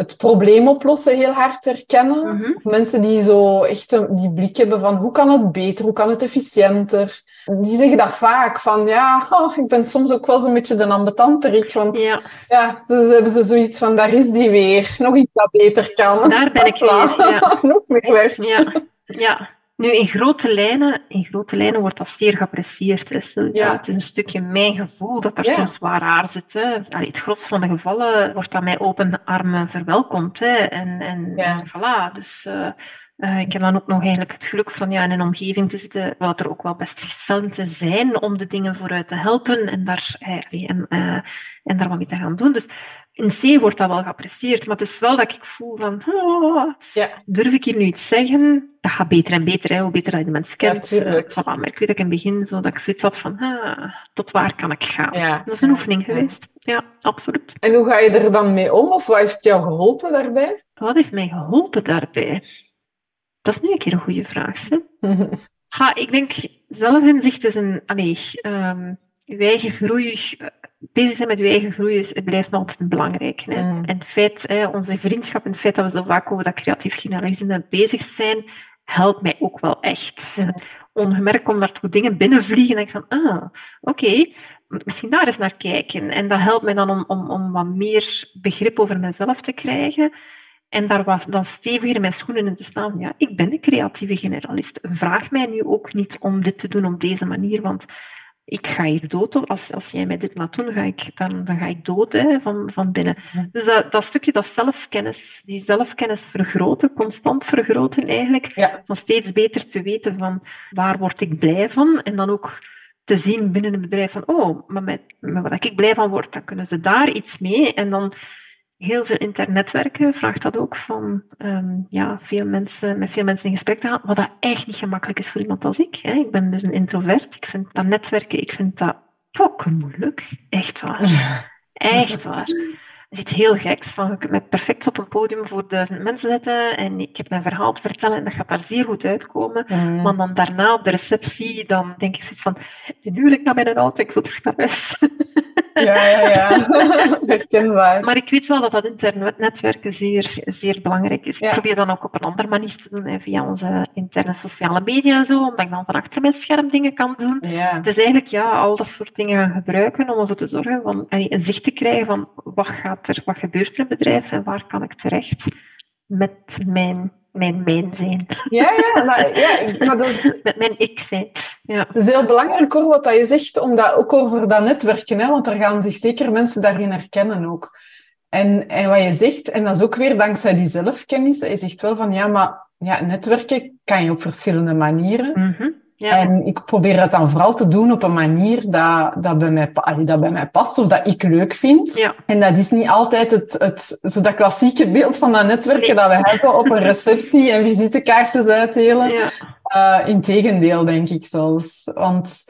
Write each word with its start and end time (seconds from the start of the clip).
het 0.00 0.16
probleem 0.16 0.68
oplossen 0.68 1.16
heel 1.16 1.32
hard 1.32 1.64
herkennen. 1.64 2.36
Mhm. 2.36 2.52
Of 2.54 2.64
mensen 2.64 3.00
die 3.00 3.22
zo 3.22 3.62
echt 3.62 3.92
een, 3.92 4.06
die 4.10 4.32
blik 4.32 4.56
hebben 4.56 4.80
van 4.80 4.96
hoe 4.96 5.12
kan 5.12 5.30
het 5.30 5.52
beter, 5.52 5.84
hoe 5.84 5.94
kan 5.94 6.10
het 6.10 6.22
efficiënter. 6.22 7.22
Die 7.44 7.76
zeggen 7.76 7.96
dat 7.96 8.12
vaak, 8.12 8.60
van 8.60 8.86
ja, 8.86 9.26
oh, 9.30 9.56
ik 9.56 9.68
ben 9.68 9.84
soms 9.84 10.12
ook 10.12 10.26
wel 10.26 10.40
zo'n 10.40 10.54
beetje 10.54 10.76
de 10.76 10.86
ambetanterik. 10.86 11.72
Want 11.72 11.98
ja. 11.98 12.20
ja, 12.48 12.82
dus 12.86 13.08
hebben 13.08 13.32
ze 13.32 13.42
zoiets 13.42 13.78
van, 13.78 13.96
daar 13.96 14.12
is 14.12 14.30
die 14.30 14.50
weer, 14.50 14.94
nog 14.98 15.16
iets 15.16 15.30
dat 15.32 15.50
beter 15.50 15.94
kan. 15.94 16.28
Daar 16.28 16.50
ben 16.52 16.66
ik 16.66 16.78
weer, 16.90 17.16
ja. 17.18 17.58
nog 17.62 17.82
meer 17.86 18.12
weg. 18.12 18.46
Ja, 18.46 18.72
ja. 19.04 19.48
Nu, 19.80 19.92
in 19.92 20.06
grote 20.06 20.54
lijnen, 20.54 21.02
in 21.08 21.24
grote 21.24 21.56
lijnen 21.56 21.80
wordt 21.80 21.98
dat 21.98 22.08
zeer 22.08 22.36
geapprecieerd. 22.36 23.08
Ja. 23.52 23.72
het 23.72 23.88
is 23.88 23.94
een 23.94 24.00
stukje 24.00 24.40
mijn 24.40 24.74
gevoel 24.74 25.20
dat 25.20 25.38
er 25.38 25.44
soms 25.44 25.78
waar 25.78 26.00
raar 26.00 26.28
zit. 26.28 26.52
Hè. 26.52 26.78
Allee, 26.88 27.06
het 27.06 27.18
grootste 27.18 27.48
van 27.48 27.60
de 27.60 27.68
gevallen 27.68 28.32
wordt 28.34 28.52
dat 28.52 28.62
mij 28.62 28.78
open 28.78 29.24
armen 29.24 29.68
verwelkomd. 29.68 30.38
Hè. 30.38 30.56
En, 30.56 31.00
en, 31.00 31.36
en 31.36 31.66
voilà. 31.68 32.12
Dus 32.12 32.46
uh, 32.48 32.68
uh, 33.20 33.40
ik 33.40 33.52
heb 33.52 33.62
dan 33.62 33.76
ook 33.76 33.86
nog 33.86 34.00
eigenlijk 34.00 34.32
het 34.32 34.44
geluk 34.44 34.70
van 34.70 34.90
ja, 34.90 35.04
in 35.04 35.10
een 35.10 35.20
omgeving 35.20 35.70
te 35.70 35.78
zitten 35.78 36.14
waar 36.18 36.34
er 36.36 36.50
ook 36.50 36.62
wel 36.62 36.76
best 36.76 37.24
te 37.52 37.66
zijn 37.66 38.22
om 38.22 38.38
de 38.38 38.46
dingen 38.46 38.76
vooruit 38.76 39.08
te 39.08 39.14
helpen 39.14 39.66
en 39.66 39.84
daar, 39.84 40.16
eh, 40.18 40.70
en, 40.70 40.86
uh, 40.88 41.18
en 41.64 41.76
daar 41.76 41.88
wat 41.88 41.96
mee 41.96 42.06
te 42.06 42.16
gaan 42.16 42.36
doen. 42.36 42.52
Dus 42.52 42.68
in 43.12 43.28
C 43.28 43.60
wordt 43.60 43.78
dat 43.78 43.88
wel 43.88 44.02
geapprecieerd, 44.02 44.66
maar 44.66 44.76
het 44.76 44.88
is 44.88 44.98
wel 44.98 45.16
dat 45.16 45.32
ik 45.32 45.44
voel 45.44 45.76
van, 45.76 46.02
oh, 46.06 46.72
ja. 46.92 47.08
durf 47.24 47.52
ik 47.52 47.64
hier 47.64 47.76
nu 47.76 47.84
iets 47.84 48.08
zeggen? 48.08 48.68
Dat 48.80 48.92
gaat 48.92 49.08
beter 49.08 49.32
en 49.32 49.44
beter, 49.44 49.74
hè, 49.74 49.82
hoe 49.82 49.90
beter 49.90 50.10
dat 50.10 50.20
je 50.20 50.26
de 50.26 50.32
mens 50.32 50.56
kent. 50.56 50.88
Ja, 50.88 51.24
voilà, 51.24 51.44
maar 51.44 51.66
ik 51.66 51.78
weet 51.78 51.88
dat 51.88 51.98
ik 51.98 51.98
in 51.98 52.10
het 52.10 52.22
begin 52.22 52.46
zo, 52.46 52.60
dat 52.60 52.72
ik 52.72 52.78
zoiets 52.78 53.02
had 53.02 53.18
van, 53.18 53.38
ah, 53.38 53.94
tot 54.12 54.30
waar 54.30 54.54
kan 54.54 54.70
ik 54.70 54.84
gaan? 54.84 55.18
Ja. 55.18 55.42
Dat 55.44 55.54
is 55.54 55.60
een 55.60 55.70
oefening 55.70 56.04
geweest. 56.04 56.48
Ja, 56.58 56.84
absoluut. 57.00 57.56
En 57.60 57.74
hoe 57.74 57.86
ga 57.86 57.98
je 57.98 58.10
er 58.10 58.32
dan 58.32 58.54
mee 58.54 58.72
om? 58.72 58.92
Of 58.92 59.06
wat 59.06 59.18
heeft 59.18 59.42
jou 59.42 59.62
geholpen 59.62 60.12
daarbij? 60.12 60.64
Wat 60.74 60.94
heeft 60.94 61.12
mij 61.12 61.28
geholpen 61.28 61.84
daarbij? 61.84 62.42
Dat 63.42 63.54
is 63.54 63.60
nu 63.60 63.72
een 63.72 63.78
keer 63.78 63.92
een 63.92 64.00
goede 64.00 64.24
vraag. 64.24 64.68
Hè? 64.68 64.78
ha, 65.68 65.94
ik 65.94 66.12
denk, 66.12 66.32
zelfinzicht 66.68 67.44
is 67.44 67.54
een... 67.54 67.82
Allee, 67.86 68.18
um, 68.42 68.98
uw 69.26 69.38
eigen 69.38 69.70
groei... 69.70 70.18
Bezig 70.92 71.16
zijn 71.16 71.28
met 71.28 71.38
uw 71.38 71.46
eigen 71.46 71.72
groei 71.72 71.96
is, 71.96 72.12
blijft 72.24 72.52
altijd 72.52 72.88
belangrijk. 72.88 73.40
Hè? 73.40 73.62
Mm. 73.62 73.84
En 73.84 73.94
het 73.94 74.04
feit, 74.04 74.44
hè, 74.48 74.66
onze 74.66 74.98
vriendschap 74.98 75.44
en 75.44 75.50
het 75.50 75.60
feit 75.60 75.74
dat 75.74 75.84
we 75.84 75.98
zo 75.98 76.04
vaak 76.04 76.32
over 76.32 76.44
dat 76.44 76.54
creatief 76.54 76.94
generalisme 76.94 77.66
bezig 77.70 78.02
zijn, 78.02 78.44
helpt 78.84 79.22
mij 79.22 79.36
ook 79.38 79.60
wel 79.60 79.80
echt. 79.80 80.36
Mm. 80.40 80.54
Ongemerkt 80.92 81.48
om 81.48 81.60
daar 81.60 81.72
toe 81.72 81.90
dingen 81.90 82.16
binnenvliegen 82.16 82.76
en 82.76 82.82
ik 82.82 82.88
van, 82.88 83.08
ah, 83.08 83.44
oké, 83.80 84.26
misschien 84.68 85.10
daar 85.10 85.26
eens 85.26 85.38
naar 85.38 85.56
kijken. 85.56 86.10
En 86.10 86.28
dat 86.28 86.40
helpt 86.40 86.64
mij 86.64 86.74
dan 86.74 86.90
om, 86.90 87.04
om, 87.06 87.30
om 87.30 87.52
wat 87.52 87.66
meer 87.66 88.30
begrip 88.32 88.78
over 88.78 88.98
mezelf 89.00 89.40
te 89.40 89.52
krijgen. 89.52 90.12
En 90.70 90.86
daar 90.86 91.04
was 91.04 91.26
dan 91.26 91.44
steviger 91.44 91.94
in 91.94 92.00
mijn 92.00 92.12
schoenen 92.12 92.46
in 92.46 92.54
te 92.54 92.64
staan. 92.64 92.98
Ja, 92.98 93.14
ik 93.16 93.36
ben 93.36 93.52
een 93.52 93.60
creatieve 93.60 94.16
generalist. 94.16 94.78
Vraag 94.82 95.30
mij 95.30 95.46
nu 95.46 95.64
ook 95.64 95.92
niet 95.92 96.16
om 96.20 96.42
dit 96.42 96.58
te 96.58 96.68
doen 96.68 96.84
op 96.84 97.00
deze 97.00 97.26
manier, 97.26 97.62
want 97.62 97.86
ik 98.44 98.66
ga 98.66 98.84
hier 98.84 99.08
dood. 99.08 99.48
Als, 99.48 99.72
als 99.72 99.90
jij 99.90 100.06
mij 100.06 100.16
dit 100.16 100.30
laat 100.34 100.54
doen, 100.54 100.72
ga 100.72 100.82
ik, 100.82 101.16
dan, 101.16 101.44
dan 101.44 101.58
ga 101.58 101.66
ik 101.66 101.84
dood 101.84 102.12
hè, 102.12 102.40
van, 102.40 102.70
van 102.72 102.92
binnen. 102.92 103.16
Dus 103.52 103.64
dat, 103.64 103.92
dat 103.92 104.04
stukje, 104.04 104.32
dat 104.32 104.46
zelfkennis, 104.46 105.42
die 105.44 105.64
zelfkennis 105.64 106.26
vergroten, 106.26 106.92
constant 106.92 107.44
vergroten 107.44 108.04
eigenlijk. 108.04 108.80
Van 108.84 108.96
steeds 108.96 109.32
beter 109.32 109.68
te 109.68 109.82
weten 109.82 110.18
van 110.18 110.42
waar 110.70 110.98
word 110.98 111.20
ik 111.20 111.38
blij 111.38 111.70
van. 111.70 112.00
En 112.02 112.16
dan 112.16 112.30
ook 112.30 112.62
te 113.04 113.16
zien 113.16 113.52
binnen 113.52 113.74
een 113.74 113.80
bedrijf 113.80 114.12
van, 114.12 114.22
oh, 114.26 114.68
maar 114.68 114.82
met, 114.82 115.00
met 115.20 115.42
wat 115.42 115.64
ik 115.64 115.76
blij 115.76 115.94
van 115.94 116.10
word, 116.10 116.32
dan 116.32 116.44
kunnen 116.44 116.66
ze 116.66 116.80
daar 116.80 117.10
iets 117.10 117.38
mee. 117.38 117.74
En 117.74 117.90
dan 117.90 118.12
heel 118.80 119.04
veel 119.04 119.16
internetwerken 119.16 120.14
vraagt 120.14 120.42
dat 120.42 120.56
ook 120.56 120.76
van 120.76 121.22
um, 121.38 121.86
ja, 121.88 122.20
veel 122.20 122.46
mensen, 122.46 122.98
met 122.98 123.10
veel 123.10 123.24
mensen 123.24 123.48
in 123.48 123.54
gesprek 123.54 123.78
te 123.78 123.88
gaan, 123.88 124.00
wat 124.04 124.16
dat 124.16 124.30
echt 124.40 124.66
niet 124.66 124.76
gemakkelijk 124.76 125.18
is 125.18 125.30
voor 125.30 125.40
iemand 125.40 125.64
als 125.64 125.78
ik. 125.78 125.94
Hè. 125.94 126.12
Ik 126.12 126.30
ben 126.30 126.50
dus 126.50 126.62
een 126.62 126.72
introvert. 126.72 127.34
Ik 127.34 127.44
vind 127.44 127.74
dat 127.74 127.86
netwerken, 127.86 128.40
ik 128.40 128.52
vind 128.52 128.78
dat 128.78 128.96
ook 129.40 129.66
moeilijk. 129.70 130.30
Echt 130.48 130.80
waar. 130.80 131.60
Echt 131.72 132.24
waar. 132.24 132.46
Het 132.46 133.18
is 133.18 133.20
iets 133.20 133.34
heel 133.34 133.54
geks. 133.54 133.94
Van, 133.94 134.10
je 134.10 134.16
kunt 134.16 134.30
mij 134.30 134.42
perfect 134.42 134.86
op 134.86 134.98
een 134.98 135.08
podium 135.08 135.46
voor 135.46 135.68
duizend 135.68 136.02
mensen 136.02 136.30
zetten 136.30 136.76
en 136.76 137.00
ik 137.00 137.16
heb 137.16 137.28
mijn 137.28 137.42
verhaal 137.42 137.72
te 137.72 137.80
vertellen 137.80 138.16
en 138.16 138.24
dat 138.24 138.34
gaat 138.34 138.48
daar 138.48 138.60
zeer 138.60 138.84
goed 138.84 139.04
uitkomen. 139.04 139.64
Mm. 139.68 140.02
Maar 140.02 140.16
dan 140.16 140.34
daarna 140.34 140.74
op 140.74 140.84
de 140.84 140.90
receptie, 140.90 141.66
dan 141.66 141.94
denk 141.96 142.14
ik 142.14 142.22
zoiets 142.22 142.42
van, 142.42 142.56
nu 143.00 143.22
wil 143.22 143.32
ik 143.32 143.42
naar 143.42 143.54
mijn 143.54 143.74
auto, 143.74 144.02
ik 144.02 144.12
wil 144.12 144.22
terug 144.22 144.42
naar 144.42 144.54
huis. 144.56 144.94
Ja, 145.84 146.08
ja, 146.08 146.28
ja. 146.28 146.66
Herkenbaar. 147.36 148.04
Maar 148.04 148.16
ik 148.16 148.30
weet 148.30 148.46
wel 148.46 148.60
dat 148.60 148.70
dat 148.70 148.86
internetwerken 148.86 149.92
zeer, 149.92 150.38
zeer 150.44 150.80
belangrijk 150.82 151.26
is. 151.26 151.40
Ik 151.40 151.50
probeer 151.50 151.74
dan 151.74 151.90
ook 151.90 152.04
op 152.04 152.14
een 152.14 152.28
andere 152.28 152.48
manier 152.48 152.76
te 152.76 152.88
doen, 152.90 153.06
hè, 153.06 153.20
via 153.20 153.48
onze 153.48 153.86
interne 153.94 154.32
sociale 154.32 154.80
media 154.84 155.18
en 155.18 155.26
zo, 155.26 155.38
omdat 155.38 155.60
ik 155.60 155.70
dan 155.70 155.84
van 155.84 155.94
achter 155.94 156.20
mijn 156.20 156.32
scherm 156.32 156.68
dingen 156.68 156.94
kan 156.94 157.14
doen. 157.16 157.42
Ja. 157.48 157.76
Het 157.76 157.86
is 157.86 157.96
eigenlijk 157.96 158.26
ja, 158.26 158.60
al 158.60 158.76
dat 158.76 158.86
soort 158.86 159.14
dingen 159.14 159.38
gaan 159.38 159.54
gebruiken 159.54 160.10
om 160.10 160.20
ervoor 160.20 160.36
te 160.36 160.46
zorgen, 160.46 160.80
van, 160.82 161.06
een 161.08 161.40
zicht 161.40 161.64
te 161.64 161.72
krijgen 161.72 162.06
van 162.06 162.28
wat, 162.34 162.68
gaat 162.68 163.08
er, 163.08 163.22
wat 163.24 163.38
gebeurt 163.38 163.72
er 163.72 163.78
in 163.78 163.86
het 163.88 163.98
bedrijf 163.98 164.32
en 164.32 164.42
waar 164.42 164.66
kan 164.66 164.82
ik 164.82 164.94
terecht 164.94 165.48
met 166.06 166.64
mijn 166.66 167.12
mijn 167.32 167.62
mijn 167.64 167.92
zijn. 167.92 168.26
Ja, 168.48 168.70
ja, 168.76 169.04
maar, 169.04 169.38
ja, 169.38 169.86
maar 169.86 169.96
dat 169.96 170.22
met 170.42 170.56
mijn 170.56 170.74
ik 170.76 171.00
zijn. 171.00 171.28
Ja. 171.62 171.86
Het 171.92 171.96
is 171.96 172.12
heel 172.12 172.26
belangrijk 172.26 172.72
hoor, 172.72 172.86
wat 172.86 173.14
je 173.14 173.26
zegt, 173.26 173.58
omdat, 173.58 173.94
ook 173.94 174.12
over 174.12 174.48
dat 174.48 174.62
netwerken, 174.62 175.18
hè, 175.18 175.26
want 175.28 175.46
er 175.46 175.56
gaan 175.56 175.82
zich 175.82 175.96
zeker 175.96 176.32
mensen 176.32 176.62
daarin 176.62 176.90
herkennen 176.90 177.44
ook. 177.44 177.78
En, 178.28 178.68
en 178.68 178.88
wat 178.88 179.02
je 179.02 179.14
zegt, 179.14 179.50
en 179.50 179.64
dat 179.64 179.76
is 179.76 179.82
ook 179.82 179.94
weer 179.94 180.16
dankzij 180.18 180.54
die 180.54 180.68
zelfkennis, 180.68 181.38
je 181.38 181.56
zegt 181.56 181.80
wel 181.80 181.96
van 181.96 182.12
ja, 182.12 182.26
maar 182.26 182.66
ja, 182.78 183.00
netwerken 183.00 183.80
kan 183.84 184.04
je 184.04 184.10
op 184.10 184.22
verschillende 184.22 184.74
manieren. 184.74 185.32
Mhm. 185.34 185.68
Ja. 186.02 186.18
En 186.18 186.46
ik 186.46 186.64
probeer 186.64 187.00
het 187.00 187.10
dan 187.10 187.30
vooral 187.30 187.54
te 187.54 187.68
doen 187.68 187.92
op 187.92 188.02
een 188.02 188.12
manier 188.12 188.70
dat, 188.70 189.12
dat, 189.16 189.38
bij, 189.38 189.50
mij, 189.50 189.72
dat 189.98 190.20
bij 190.20 190.30
mij 190.30 190.46
past 190.46 190.78
of 190.78 190.86
dat 190.86 191.06
ik 191.06 191.22
leuk 191.22 191.54
vind. 191.54 191.94
Ja. 191.94 192.14
En 192.26 192.40
dat 192.40 192.56
is 192.56 192.70
niet 192.70 192.88
altijd 192.88 193.30
het, 193.30 193.56
het, 193.58 193.98
zo 194.02 194.20
dat 194.20 194.34
klassieke 194.34 194.90
beeld 194.90 195.16
van 195.16 195.32
dat 195.32 195.46
netwerken 195.46 195.96
dat 195.96 196.06
we 196.06 196.18
hebben 196.22 196.58
op 196.58 196.70
een 196.70 196.78
receptie 196.78 197.50
en 197.50 197.62
visitekaartjes 197.62 198.46
uitdelen. 198.46 199.10
Ja. 199.10 199.30
Uh, 200.02 200.08
Integendeel, 200.08 200.84
denk 200.84 201.08
ik 201.08 201.26
zelfs. 201.26 201.82
Want 201.94 202.44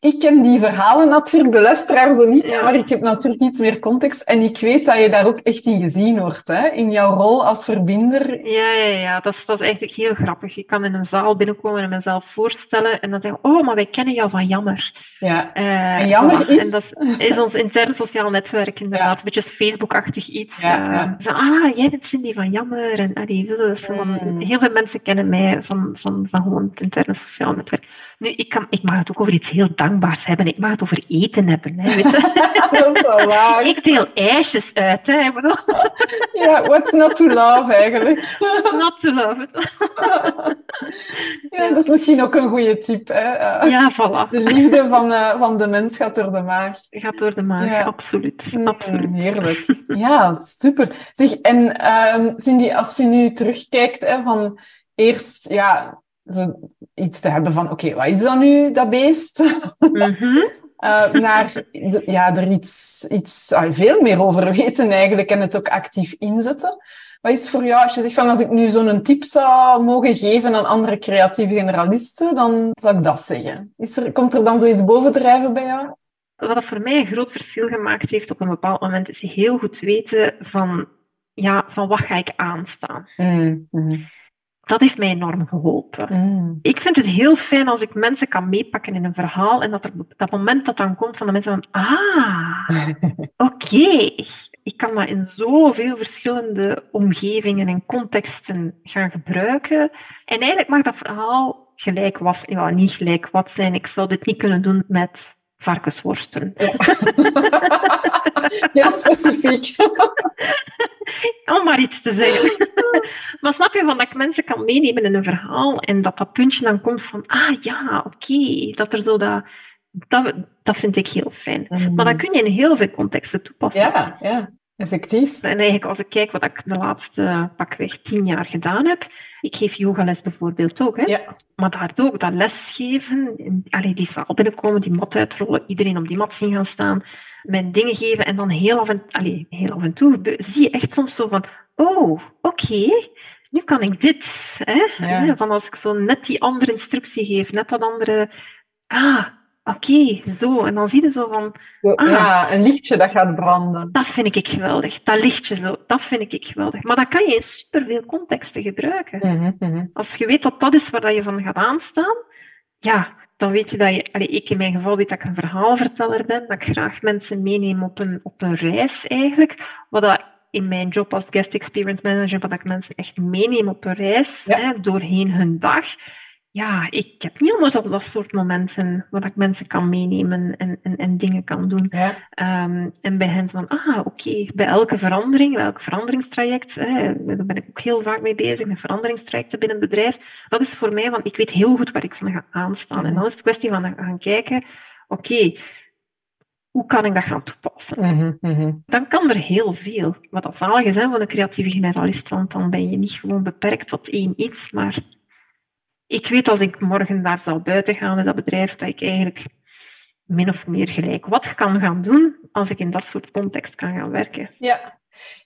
ik 0.00 0.18
ken 0.18 0.42
die 0.42 0.60
verhalen 0.60 1.08
natuurlijk, 1.08 1.52
de 1.52 1.60
luisteraars 1.60 2.16
zo 2.16 2.28
niet, 2.28 2.62
maar 2.62 2.74
ik 2.74 2.88
heb 2.88 3.00
natuurlijk 3.00 3.42
iets 3.42 3.58
meer 3.58 3.78
context. 3.78 4.20
En 4.20 4.40
ik 4.42 4.58
weet 4.58 4.86
dat 4.86 4.98
je 4.98 5.08
daar 5.08 5.26
ook 5.26 5.38
echt 5.38 5.64
in 5.64 5.80
gezien 5.80 6.18
wordt, 6.18 6.48
hè? 6.48 6.68
in 6.68 6.90
jouw 6.90 7.14
rol 7.14 7.46
als 7.46 7.64
verbinder. 7.64 8.48
Ja, 8.48 8.72
ja, 8.72 8.98
ja. 8.98 9.20
Dat, 9.20 9.34
is, 9.34 9.46
dat 9.46 9.60
is 9.60 9.66
eigenlijk 9.66 9.94
heel 9.94 10.14
grappig. 10.14 10.54
Je 10.54 10.64
kan 10.64 10.84
in 10.84 10.94
een 10.94 11.04
zaal 11.04 11.36
binnenkomen 11.36 11.82
en 11.82 11.88
mezelf 11.88 12.24
voorstellen 12.24 13.00
en 13.00 13.10
dan 13.10 13.20
zeggen, 13.20 13.40
oh, 13.42 13.64
maar 13.64 13.74
wij 13.74 13.86
kennen 13.86 14.14
jou 14.14 14.30
van 14.30 14.46
Jammer. 14.46 14.92
Ja. 15.18 15.50
Uh, 15.56 16.00
en 16.00 16.08
Jammer 16.08 16.48
is... 16.50 16.58
En 16.58 16.70
dat 16.70 16.92
is, 17.18 17.38
ons 17.38 17.54
intern 17.54 17.94
sociaal 17.94 18.30
netwerk, 18.30 18.80
inderdaad. 18.80 19.18
Een 19.18 19.24
beetje 19.24 19.42
Facebook-achtig 19.42 20.28
iets. 20.28 20.62
Ja. 20.62 20.92
Uh, 20.92 21.12
van, 21.18 21.34
ah, 21.34 21.76
jij 21.76 21.88
bent 21.90 22.06
Cindy 22.06 22.32
van 22.32 22.50
Jammer. 22.50 22.98
En 22.98 23.14
allee, 23.14 23.44
dat 23.44 23.58
is 23.58 23.86
gewoon, 23.86 24.06
Mm. 24.08 24.40
Heel 24.40 24.58
veel 24.58 24.70
mensen 24.70 25.02
kennen 25.02 25.28
mij 25.28 25.62
van, 25.62 25.90
van, 25.94 26.26
van 26.30 26.42
gewoon 26.42 26.68
het 26.70 26.80
interne 26.80 27.14
sociaal 27.14 27.52
netwerk. 27.52 27.86
Nu, 28.18 28.30
ik, 28.30 28.48
kan, 28.48 28.66
ik 28.70 28.82
mag 28.82 28.98
het 28.98 29.10
ook 29.10 29.20
over 29.20 29.32
iets 29.32 29.50
heel 29.50 29.74
hebben. 30.24 30.46
Ik 30.46 30.58
mag 30.58 30.70
het 30.70 30.82
over 30.82 31.04
eten 31.08 31.48
hebben. 31.48 31.78
Hè, 31.78 31.94
weet 31.94 32.10
je? 32.10 32.46
dat 32.70 32.96
is 32.96 33.02
wel 33.02 33.26
waar. 33.26 33.66
Ik 33.66 33.84
deel 33.84 34.06
ijsjes 34.14 34.74
uit. 34.74 35.06
Hè, 35.06 35.14
Ja, 36.44 36.62
what's 36.62 36.90
not 36.92 37.16
to 37.16 37.26
love 37.26 37.72
eigenlijk? 37.74 38.18
it's 38.18 38.72
not 38.72 39.00
to 39.00 39.12
love. 39.12 39.48
Ja, 41.50 41.68
dat 41.68 41.82
is 41.82 41.88
misschien 41.88 42.22
ook 42.22 42.34
een 42.34 42.48
goede 42.48 42.78
tip. 42.78 43.08
Hè? 43.08 43.64
Uh, 43.64 43.70
Ja, 43.70 43.90
voilà. 43.92 44.30
De 44.30 44.40
liefde 44.40 44.88
van, 44.88 45.12
uh, 45.12 45.38
van 45.38 45.58
de 45.58 45.66
mens 45.66 45.96
gaat 45.96 46.14
door 46.14 46.32
de 46.32 46.42
maag. 46.42 46.78
Gaat 46.90 47.18
door 47.18 47.34
de 47.34 47.42
maag, 47.42 47.64
Ja. 47.64 47.82
absoluut. 47.82 48.54
Mm, 48.56 48.68
absoluut. 48.68 49.22
Heerlijk. 49.22 49.66
Ja, 49.86 50.34
super. 50.34 51.10
Zeg, 51.12 51.32
en 51.32 51.76
ehm, 51.78 52.32
Cindy, 52.36 52.72
als 52.72 52.96
je 52.96 53.02
nu 53.02 53.32
terugkijkt 53.32 54.00
hè, 54.00 54.22
van 54.22 54.60
eerst 54.94 55.48
ja, 55.48 56.00
zo 56.32 56.70
iets 56.94 57.20
te 57.20 57.28
hebben 57.28 57.52
van 57.52 57.70
oké, 57.70 57.94
wat 57.94 58.06
is 58.06 58.20
dan 58.20 58.38
nu 58.38 58.72
dat 58.72 58.90
beest? 58.90 59.42
Mhm. 59.78 60.48
Uh, 60.84 61.12
naar 61.12 61.52
de- 61.72 62.02
ja, 62.06 62.36
er 62.36 62.50
iets, 62.50 63.04
iets 63.08 63.52
ah, 63.52 63.72
veel 63.72 64.00
meer 64.00 64.22
over 64.22 64.52
weten 64.52 64.90
eigenlijk 64.90 65.30
en 65.30 65.40
het 65.40 65.56
ook 65.56 65.68
actief 65.68 66.14
inzetten. 66.18 66.76
Wat 67.20 67.32
is 67.32 67.50
voor 67.50 67.64
jou, 67.64 67.82
als 67.82 67.94
je 67.94 68.02
zegt 68.02 68.14
van 68.14 68.28
als 68.28 68.40
ik 68.40 68.50
nu 68.50 68.68
zo'n 68.68 69.02
tip 69.02 69.24
zou 69.24 69.82
mogen 69.84 70.16
geven 70.16 70.54
aan 70.54 70.66
andere 70.66 70.98
creatieve 70.98 71.54
generalisten, 71.54 72.34
dan 72.34 72.70
zou 72.80 72.96
ik 72.96 73.04
dat 73.04 73.20
zeggen. 73.20 73.74
Is 73.76 73.96
er, 73.96 74.12
komt 74.12 74.34
er 74.34 74.44
dan 74.44 74.60
zoiets 74.60 74.84
bovendrijven 74.84 75.52
bij 75.52 75.64
jou? 75.64 75.94
Wat 76.36 76.54
dat 76.54 76.64
voor 76.64 76.80
mij 76.80 76.98
een 76.98 77.06
groot 77.06 77.32
verschil 77.32 77.68
gemaakt 77.68 78.10
heeft 78.10 78.30
op 78.30 78.40
een 78.40 78.48
bepaald 78.48 78.80
moment, 78.80 79.08
is 79.08 79.20
heel 79.20 79.58
goed 79.58 79.78
weten 79.78 80.34
van, 80.40 80.88
ja, 81.32 81.64
van 81.66 81.88
wat 81.88 82.00
ga 82.00 82.16
ik 82.16 82.32
aanstaan. 82.36 83.08
Mm, 83.16 83.68
mm, 83.70 83.90
Dat 84.68 84.80
heeft 84.80 84.98
mij 84.98 85.08
enorm 85.08 85.46
geholpen. 85.46 86.16
mm. 86.16 86.58
Ik 86.62 86.80
vind 86.80 86.96
het 86.96 87.06
heel 87.06 87.34
fijn 87.34 87.68
als 87.68 87.82
ik 87.82 87.94
mensen 87.94 88.28
kan 88.28 88.48
meepakken 88.48 88.94
in 88.94 89.04
een 89.04 89.14
verhaal 89.14 89.62
en 89.62 89.70
dat 89.70 89.84
er 89.84 89.90
dat 90.16 90.30
moment 90.30 90.66
dat 90.66 90.76
dan 90.76 90.96
komt 90.96 91.16
van 91.16 91.26
de 91.26 91.32
mensen 91.32 91.52
van, 91.52 91.82
ah, 91.82 92.68
oké, 93.48 94.10
ik 94.62 94.76
kan 94.76 94.94
dat 94.94 95.08
in 95.08 95.24
zoveel 95.24 95.96
verschillende 95.96 96.84
omgevingen 96.92 97.68
en 97.68 97.86
contexten 97.86 98.74
gaan 98.82 99.10
gebruiken. 99.10 99.90
En 100.24 100.38
eigenlijk 100.38 100.68
mag 100.68 100.82
dat 100.82 100.96
verhaal 100.96 101.72
gelijk 101.74 102.18
was, 102.18 102.42
ja, 102.46 102.70
niet 102.70 102.92
gelijk 102.92 103.30
wat 103.30 103.50
zijn. 103.50 103.74
Ik 103.74 103.86
zou 103.86 104.08
dit 104.08 104.26
niet 104.26 104.36
kunnen 104.36 104.62
doen 104.62 104.84
met 104.88 105.36
varkensworsten. 105.56 106.52
Heel 108.72 108.92
specifiek. 108.98 109.76
Om 111.58 111.64
maar 111.64 111.80
iets 111.80 112.02
te 112.02 112.12
zeggen. 112.12 112.68
maar 113.40 113.54
snap 113.54 113.74
je, 113.74 113.84
van 113.84 113.98
dat 113.98 114.06
ik 114.06 114.14
mensen 114.14 114.44
kan 114.44 114.64
meenemen 114.64 115.02
in 115.02 115.14
een 115.14 115.24
verhaal 115.24 115.78
en 115.78 116.00
dat 116.00 116.18
dat 116.18 116.32
puntje 116.32 116.64
dan 116.64 116.80
komt 116.80 117.02
van, 117.02 117.26
ah 117.26 117.60
ja, 117.60 118.04
oké, 118.06 118.70
dat 118.70 118.92
er 118.92 118.98
zo 118.98 119.16
dat, 119.16 119.42
dat... 119.90 120.34
Dat 120.62 120.76
vind 120.76 120.96
ik 120.96 121.08
heel 121.08 121.30
fijn. 121.30 121.66
Maar 121.94 122.04
dat 122.04 122.16
kun 122.16 122.32
je 122.32 122.42
in 122.42 122.52
heel 122.52 122.76
veel 122.76 122.90
contexten 122.90 123.42
toepassen. 123.42 123.82
Ja, 123.82 124.16
ja, 124.20 124.50
effectief. 124.78 125.38
En 125.40 125.56
eigenlijk 125.56 125.84
als 125.84 125.98
ik 125.98 126.08
kijk 126.08 126.30
wat 126.30 126.44
ik 126.44 126.62
de 126.64 126.74
laatste 126.74 127.50
pakweg 127.56 127.98
tien 127.98 128.26
jaar 128.26 128.44
gedaan 128.44 128.86
heb, 128.86 129.06
ik 129.40 129.56
geef 129.56 129.74
yogales 129.74 130.22
bijvoorbeeld 130.22 130.80
ook, 130.80 130.96
hè? 130.96 131.02
Ja. 131.02 131.36
maar 131.54 131.70
daar 131.70 131.90
ook 131.96 132.20
dat 132.20 132.34
lesgeven, 132.34 133.34
en, 133.36 133.62
allee, 133.70 133.94
die 133.94 134.06
zaal 134.06 134.34
binnenkomen, 134.34 134.80
die 134.80 134.92
mat 134.92 135.16
uitrollen, 135.16 135.62
iedereen 135.66 135.96
op 135.96 136.08
die 136.08 136.16
mat 136.16 136.34
zien 136.34 136.52
gaan 136.52 136.66
staan, 136.66 137.02
mijn 137.42 137.72
dingen 137.72 137.94
geven 137.94 138.26
en 138.26 138.36
dan 138.36 138.48
heel 138.48 138.78
af 138.78 138.88
en, 138.88 139.02
allee, 139.10 139.46
heel 139.50 139.70
af 139.70 139.82
en 139.82 139.92
toe 139.92 140.34
zie 140.36 140.62
je 140.62 140.70
echt 140.70 140.92
soms 140.92 141.14
zo 141.14 141.28
van, 141.28 141.44
oh, 141.74 142.20
oké, 142.40 142.88
nu 143.50 143.60
kan 143.60 143.80
ik 143.80 144.00
dit. 144.00 144.60
Hè? 144.64 145.06
Ja. 145.06 145.20
Hè, 145.20 145.36
Van 145.36 145.50
als 145.50 145.66
ik 145.66 145.74
zo 145.74 145.98
net 145.98 146.26
die 146.26 146.42
andere 146.42 146.72
instructie 146.72 147.26
geef, 147.26 147.52
net 147.52 147.68
dat 147.68 147.80
andere, 147.80 148.28
ah, 148.86 149.26
oké, 149.74 150.30
zo. 150.30 150.64
En 150.64 150.74
dan 150.74 150.88
zie 150.88 151.02
je 151.02 151.10
zo 151.10 151.28
van, 151.28 151.54
Ah. 151.94 152.08
Ja, 152.10 152.52
een 152.52 152.62
lichtje 152.62 152.96
dat 152.96 153.10
gaat 153.10 153.34
branden. 153.34 153.88
dat 153.92 154.06
vind 154.06 154.36
ik 154.36 154.48
geweldig. 154.48 155.02
Dat 155.02 155.20
lichtje 155.22 155.54
zo, 155.54 155.76
dat 155.86 156.02
vind 156.02 156.32
ik 156.32 156.46
geweldig. 156.46 156.82
Maar 156.82 156.96
dat 156.96 157.08
kan 157.08 157.24
je 157.26 157.34
in 157.34 157.42
superveel 157.42 158.04
contexten 158.06 158.62
gebruiken. 158.62 159.18
Mhm, 159.18 159.52
mhm. 159.58 159.86
Als 159.92 160.14
je 160.16 160.26
weet 160.26 160.42
dat 160.42 160.60
dat 160.60 160.74
is 160.74 160.90
waar 160.90 161.12
je 161.12 161.22
van 161.22 161.42
gaat 161.42 161.56
aanstaan, 161.56 162.16
ja, 162.78 163.16
dan 163.36 163.50
weet 163.50 163.70
je 163.70 163.76
dat 163.76 163.94
je... 163.94 164.02
Ik 164.28 164.50
in 164.50 164.56
mijn 164.56 164.72
geval 164.72 164.96
weet 164.96 165.08
dat 165.08 165.18
ik 165.22 165.24
een 165.28 165.34
verhaalverteller 165.34 166.24
ben, 166.26 166.44
dat 166.48 166.62
ik 166.62 166.72
graag 166.72 167.02
mensen 167.02 167.42
meeneem 167.42 167.82
op 167.82 167.98
een, 167.98 168.20
op 168.22 168.42
een 168.42 168.54
reis 168.54 169.06
eigenlijk. 169.06 169.82
Wat 169.90 170.02
dat 170.02 170.22
in 170.50 170.68
mijn 170.68 170.88
job 170.88 171.14
als 171.14 171.26
guest 171.30 171.54
experience 171.54 172.08
manager, 172.08 172.38
wat 172.38 172.52
ik 172.52 172.64
mensen 172.64 172.94
echt 172.94 173.16
meeneem 173.16 173.68
op 173.68 173.84
een 173.84 173.94
reis, 173.94 174.44
Ja. 174.44 174.56
hè, 174.58 174.72
doorheen 174.80 175.32
hun 175.32 175.58
dag. 175.58 175.84
Ja, 176.58 176.86
ik 176.90 177.22
heb 177.22 177.40
niet 177.40 177.52
anders 177.52 177.74
dan 177.74 177.90
dat 177.90 178.04
soort 178.04 178.32
momenten 178.32 179.06
waar 179.10 179.24
ik 179.24 179.36
mensen 179.36 179.66
kan 179.66 179.88
meenemen 179.88 180.56
en, 180.56 180.78
en, 180.82 180.96
en 180.96 181.16
dingen 181.16 181.44
kan 181.44 181.68
doen. 181.68 181.86
Ja. 181.90 182.14
Ehm, 182.30 182.88
en 183.00 183.18
bij 183.18 183.26
hen 183.26 183.48
van, 183.48 183.68
ah, 183.68 183.98
oké, 184.06 184.46
bij 184.54 184.66
elke 184.66 184.98
verandering, 184.98 185.54
bij 185.54 185.64
elk 185.64 185.80
veranderingstraject, 185.80 186.74
hè, 186.74 187.24
daar 187.26 187.46
ben 187.46 187.56
ik 187.56 187.64
ook 187.68 187.80
heel 187.80 188.02
vaak 188.02 188.22
mee 188.22 188.34
bezig, 188.34 188.66
met 188.66 188.80
veranderingstrajecten 188.80 189.58
binnen 189.58 189.80
het 189.80 189.90
bedrijf. 189.90 190.44
Dat 190.48 190.60
is 190.60 190.74
voor 190.74 190.92
mij 190.92 191.10
van, 191.10 191.20
ik 191.22 191.36
weet 191.36 191.50
heel 191.50 191.76
goed 191.76 191.90
waar 191.92 192.04
ik 192.04 192.14
van 192.14 192.32
ga 192.32 192.44
aanstaan. 192.50 193.06
En 193.06 193.14
dan 193.14 193.26
is 193.26 193.32
het 193.32 193.42
kwestie 193.42 193.70
van 193.70 193.84
gaan 193.84 194.18
kijken, 194.18 194.64
oké, 195.08 195.52
hoe 196.70 196.86
kan 196.86 197.04
ik 197.04 197.14
dat 197.14 197.24
gaan 197.24 197.42
toepassen? 197.42 198.00
Mhm, 198.00 198.32
mhm. 198.40 198.72
Dan 198.86 199.08
kan 199.08 199.30
er 199.30 199.36
heel 199.36 199.72
veel. 199.72 200.14
Wat 200.30 200.42
dat 200.42 200.56
zalig 200.56 200.84
is 200.84 200.96
hè, 200.96 201.08
voor 201.08 201.20
een 201.20 201.26
creatieve 201.26 201.70
generalist, 201.70 202.28
want 202.28 202.52
dan 202.52 202.70
ben 202.70 202.90
je 202.90 202.96
niet 202.96 203.12
gewoon 203.12 203.42
beperkt 203.42 203.88
tot 203.88 204.10
één 204.10 204.32
iets, 204.36 204.70
maar 204.70 204.98
ik 206.08 206.28
weet 206.28 206.48
als 206.48 206.60
ik 206.60 206.80
morgen 206.80 207.22
daar 207.22 207.40
zal 207.40 207.62
buiten 207.62 207.94
gaan 207.94 208.16
met 208.16 208.24
dat 208.24 208.34
bedrijf, 208.34 208.74
dat 208.74 208.88
ik 208.88 209.02
eigenlijk 209.02 209.46
min 210.24 210.48
of 210.48 210.66
meer 210.66 210.88
gelijk 210.88 211.26
wat 211.26 211.54
kan 211.54 211.80
gaan 211.80 212.02
doen 212.02 212.36
als 212.52 212.70
ik 212.70 212.78
in 212.78 212.90
dat 212.90 213.04
soort 213.04 213.30
context 213.30 213.74
kan 213.74 213.94
gaan 213.94 214.10
werken. 214.10 214.48
Ja, 214.58 214.98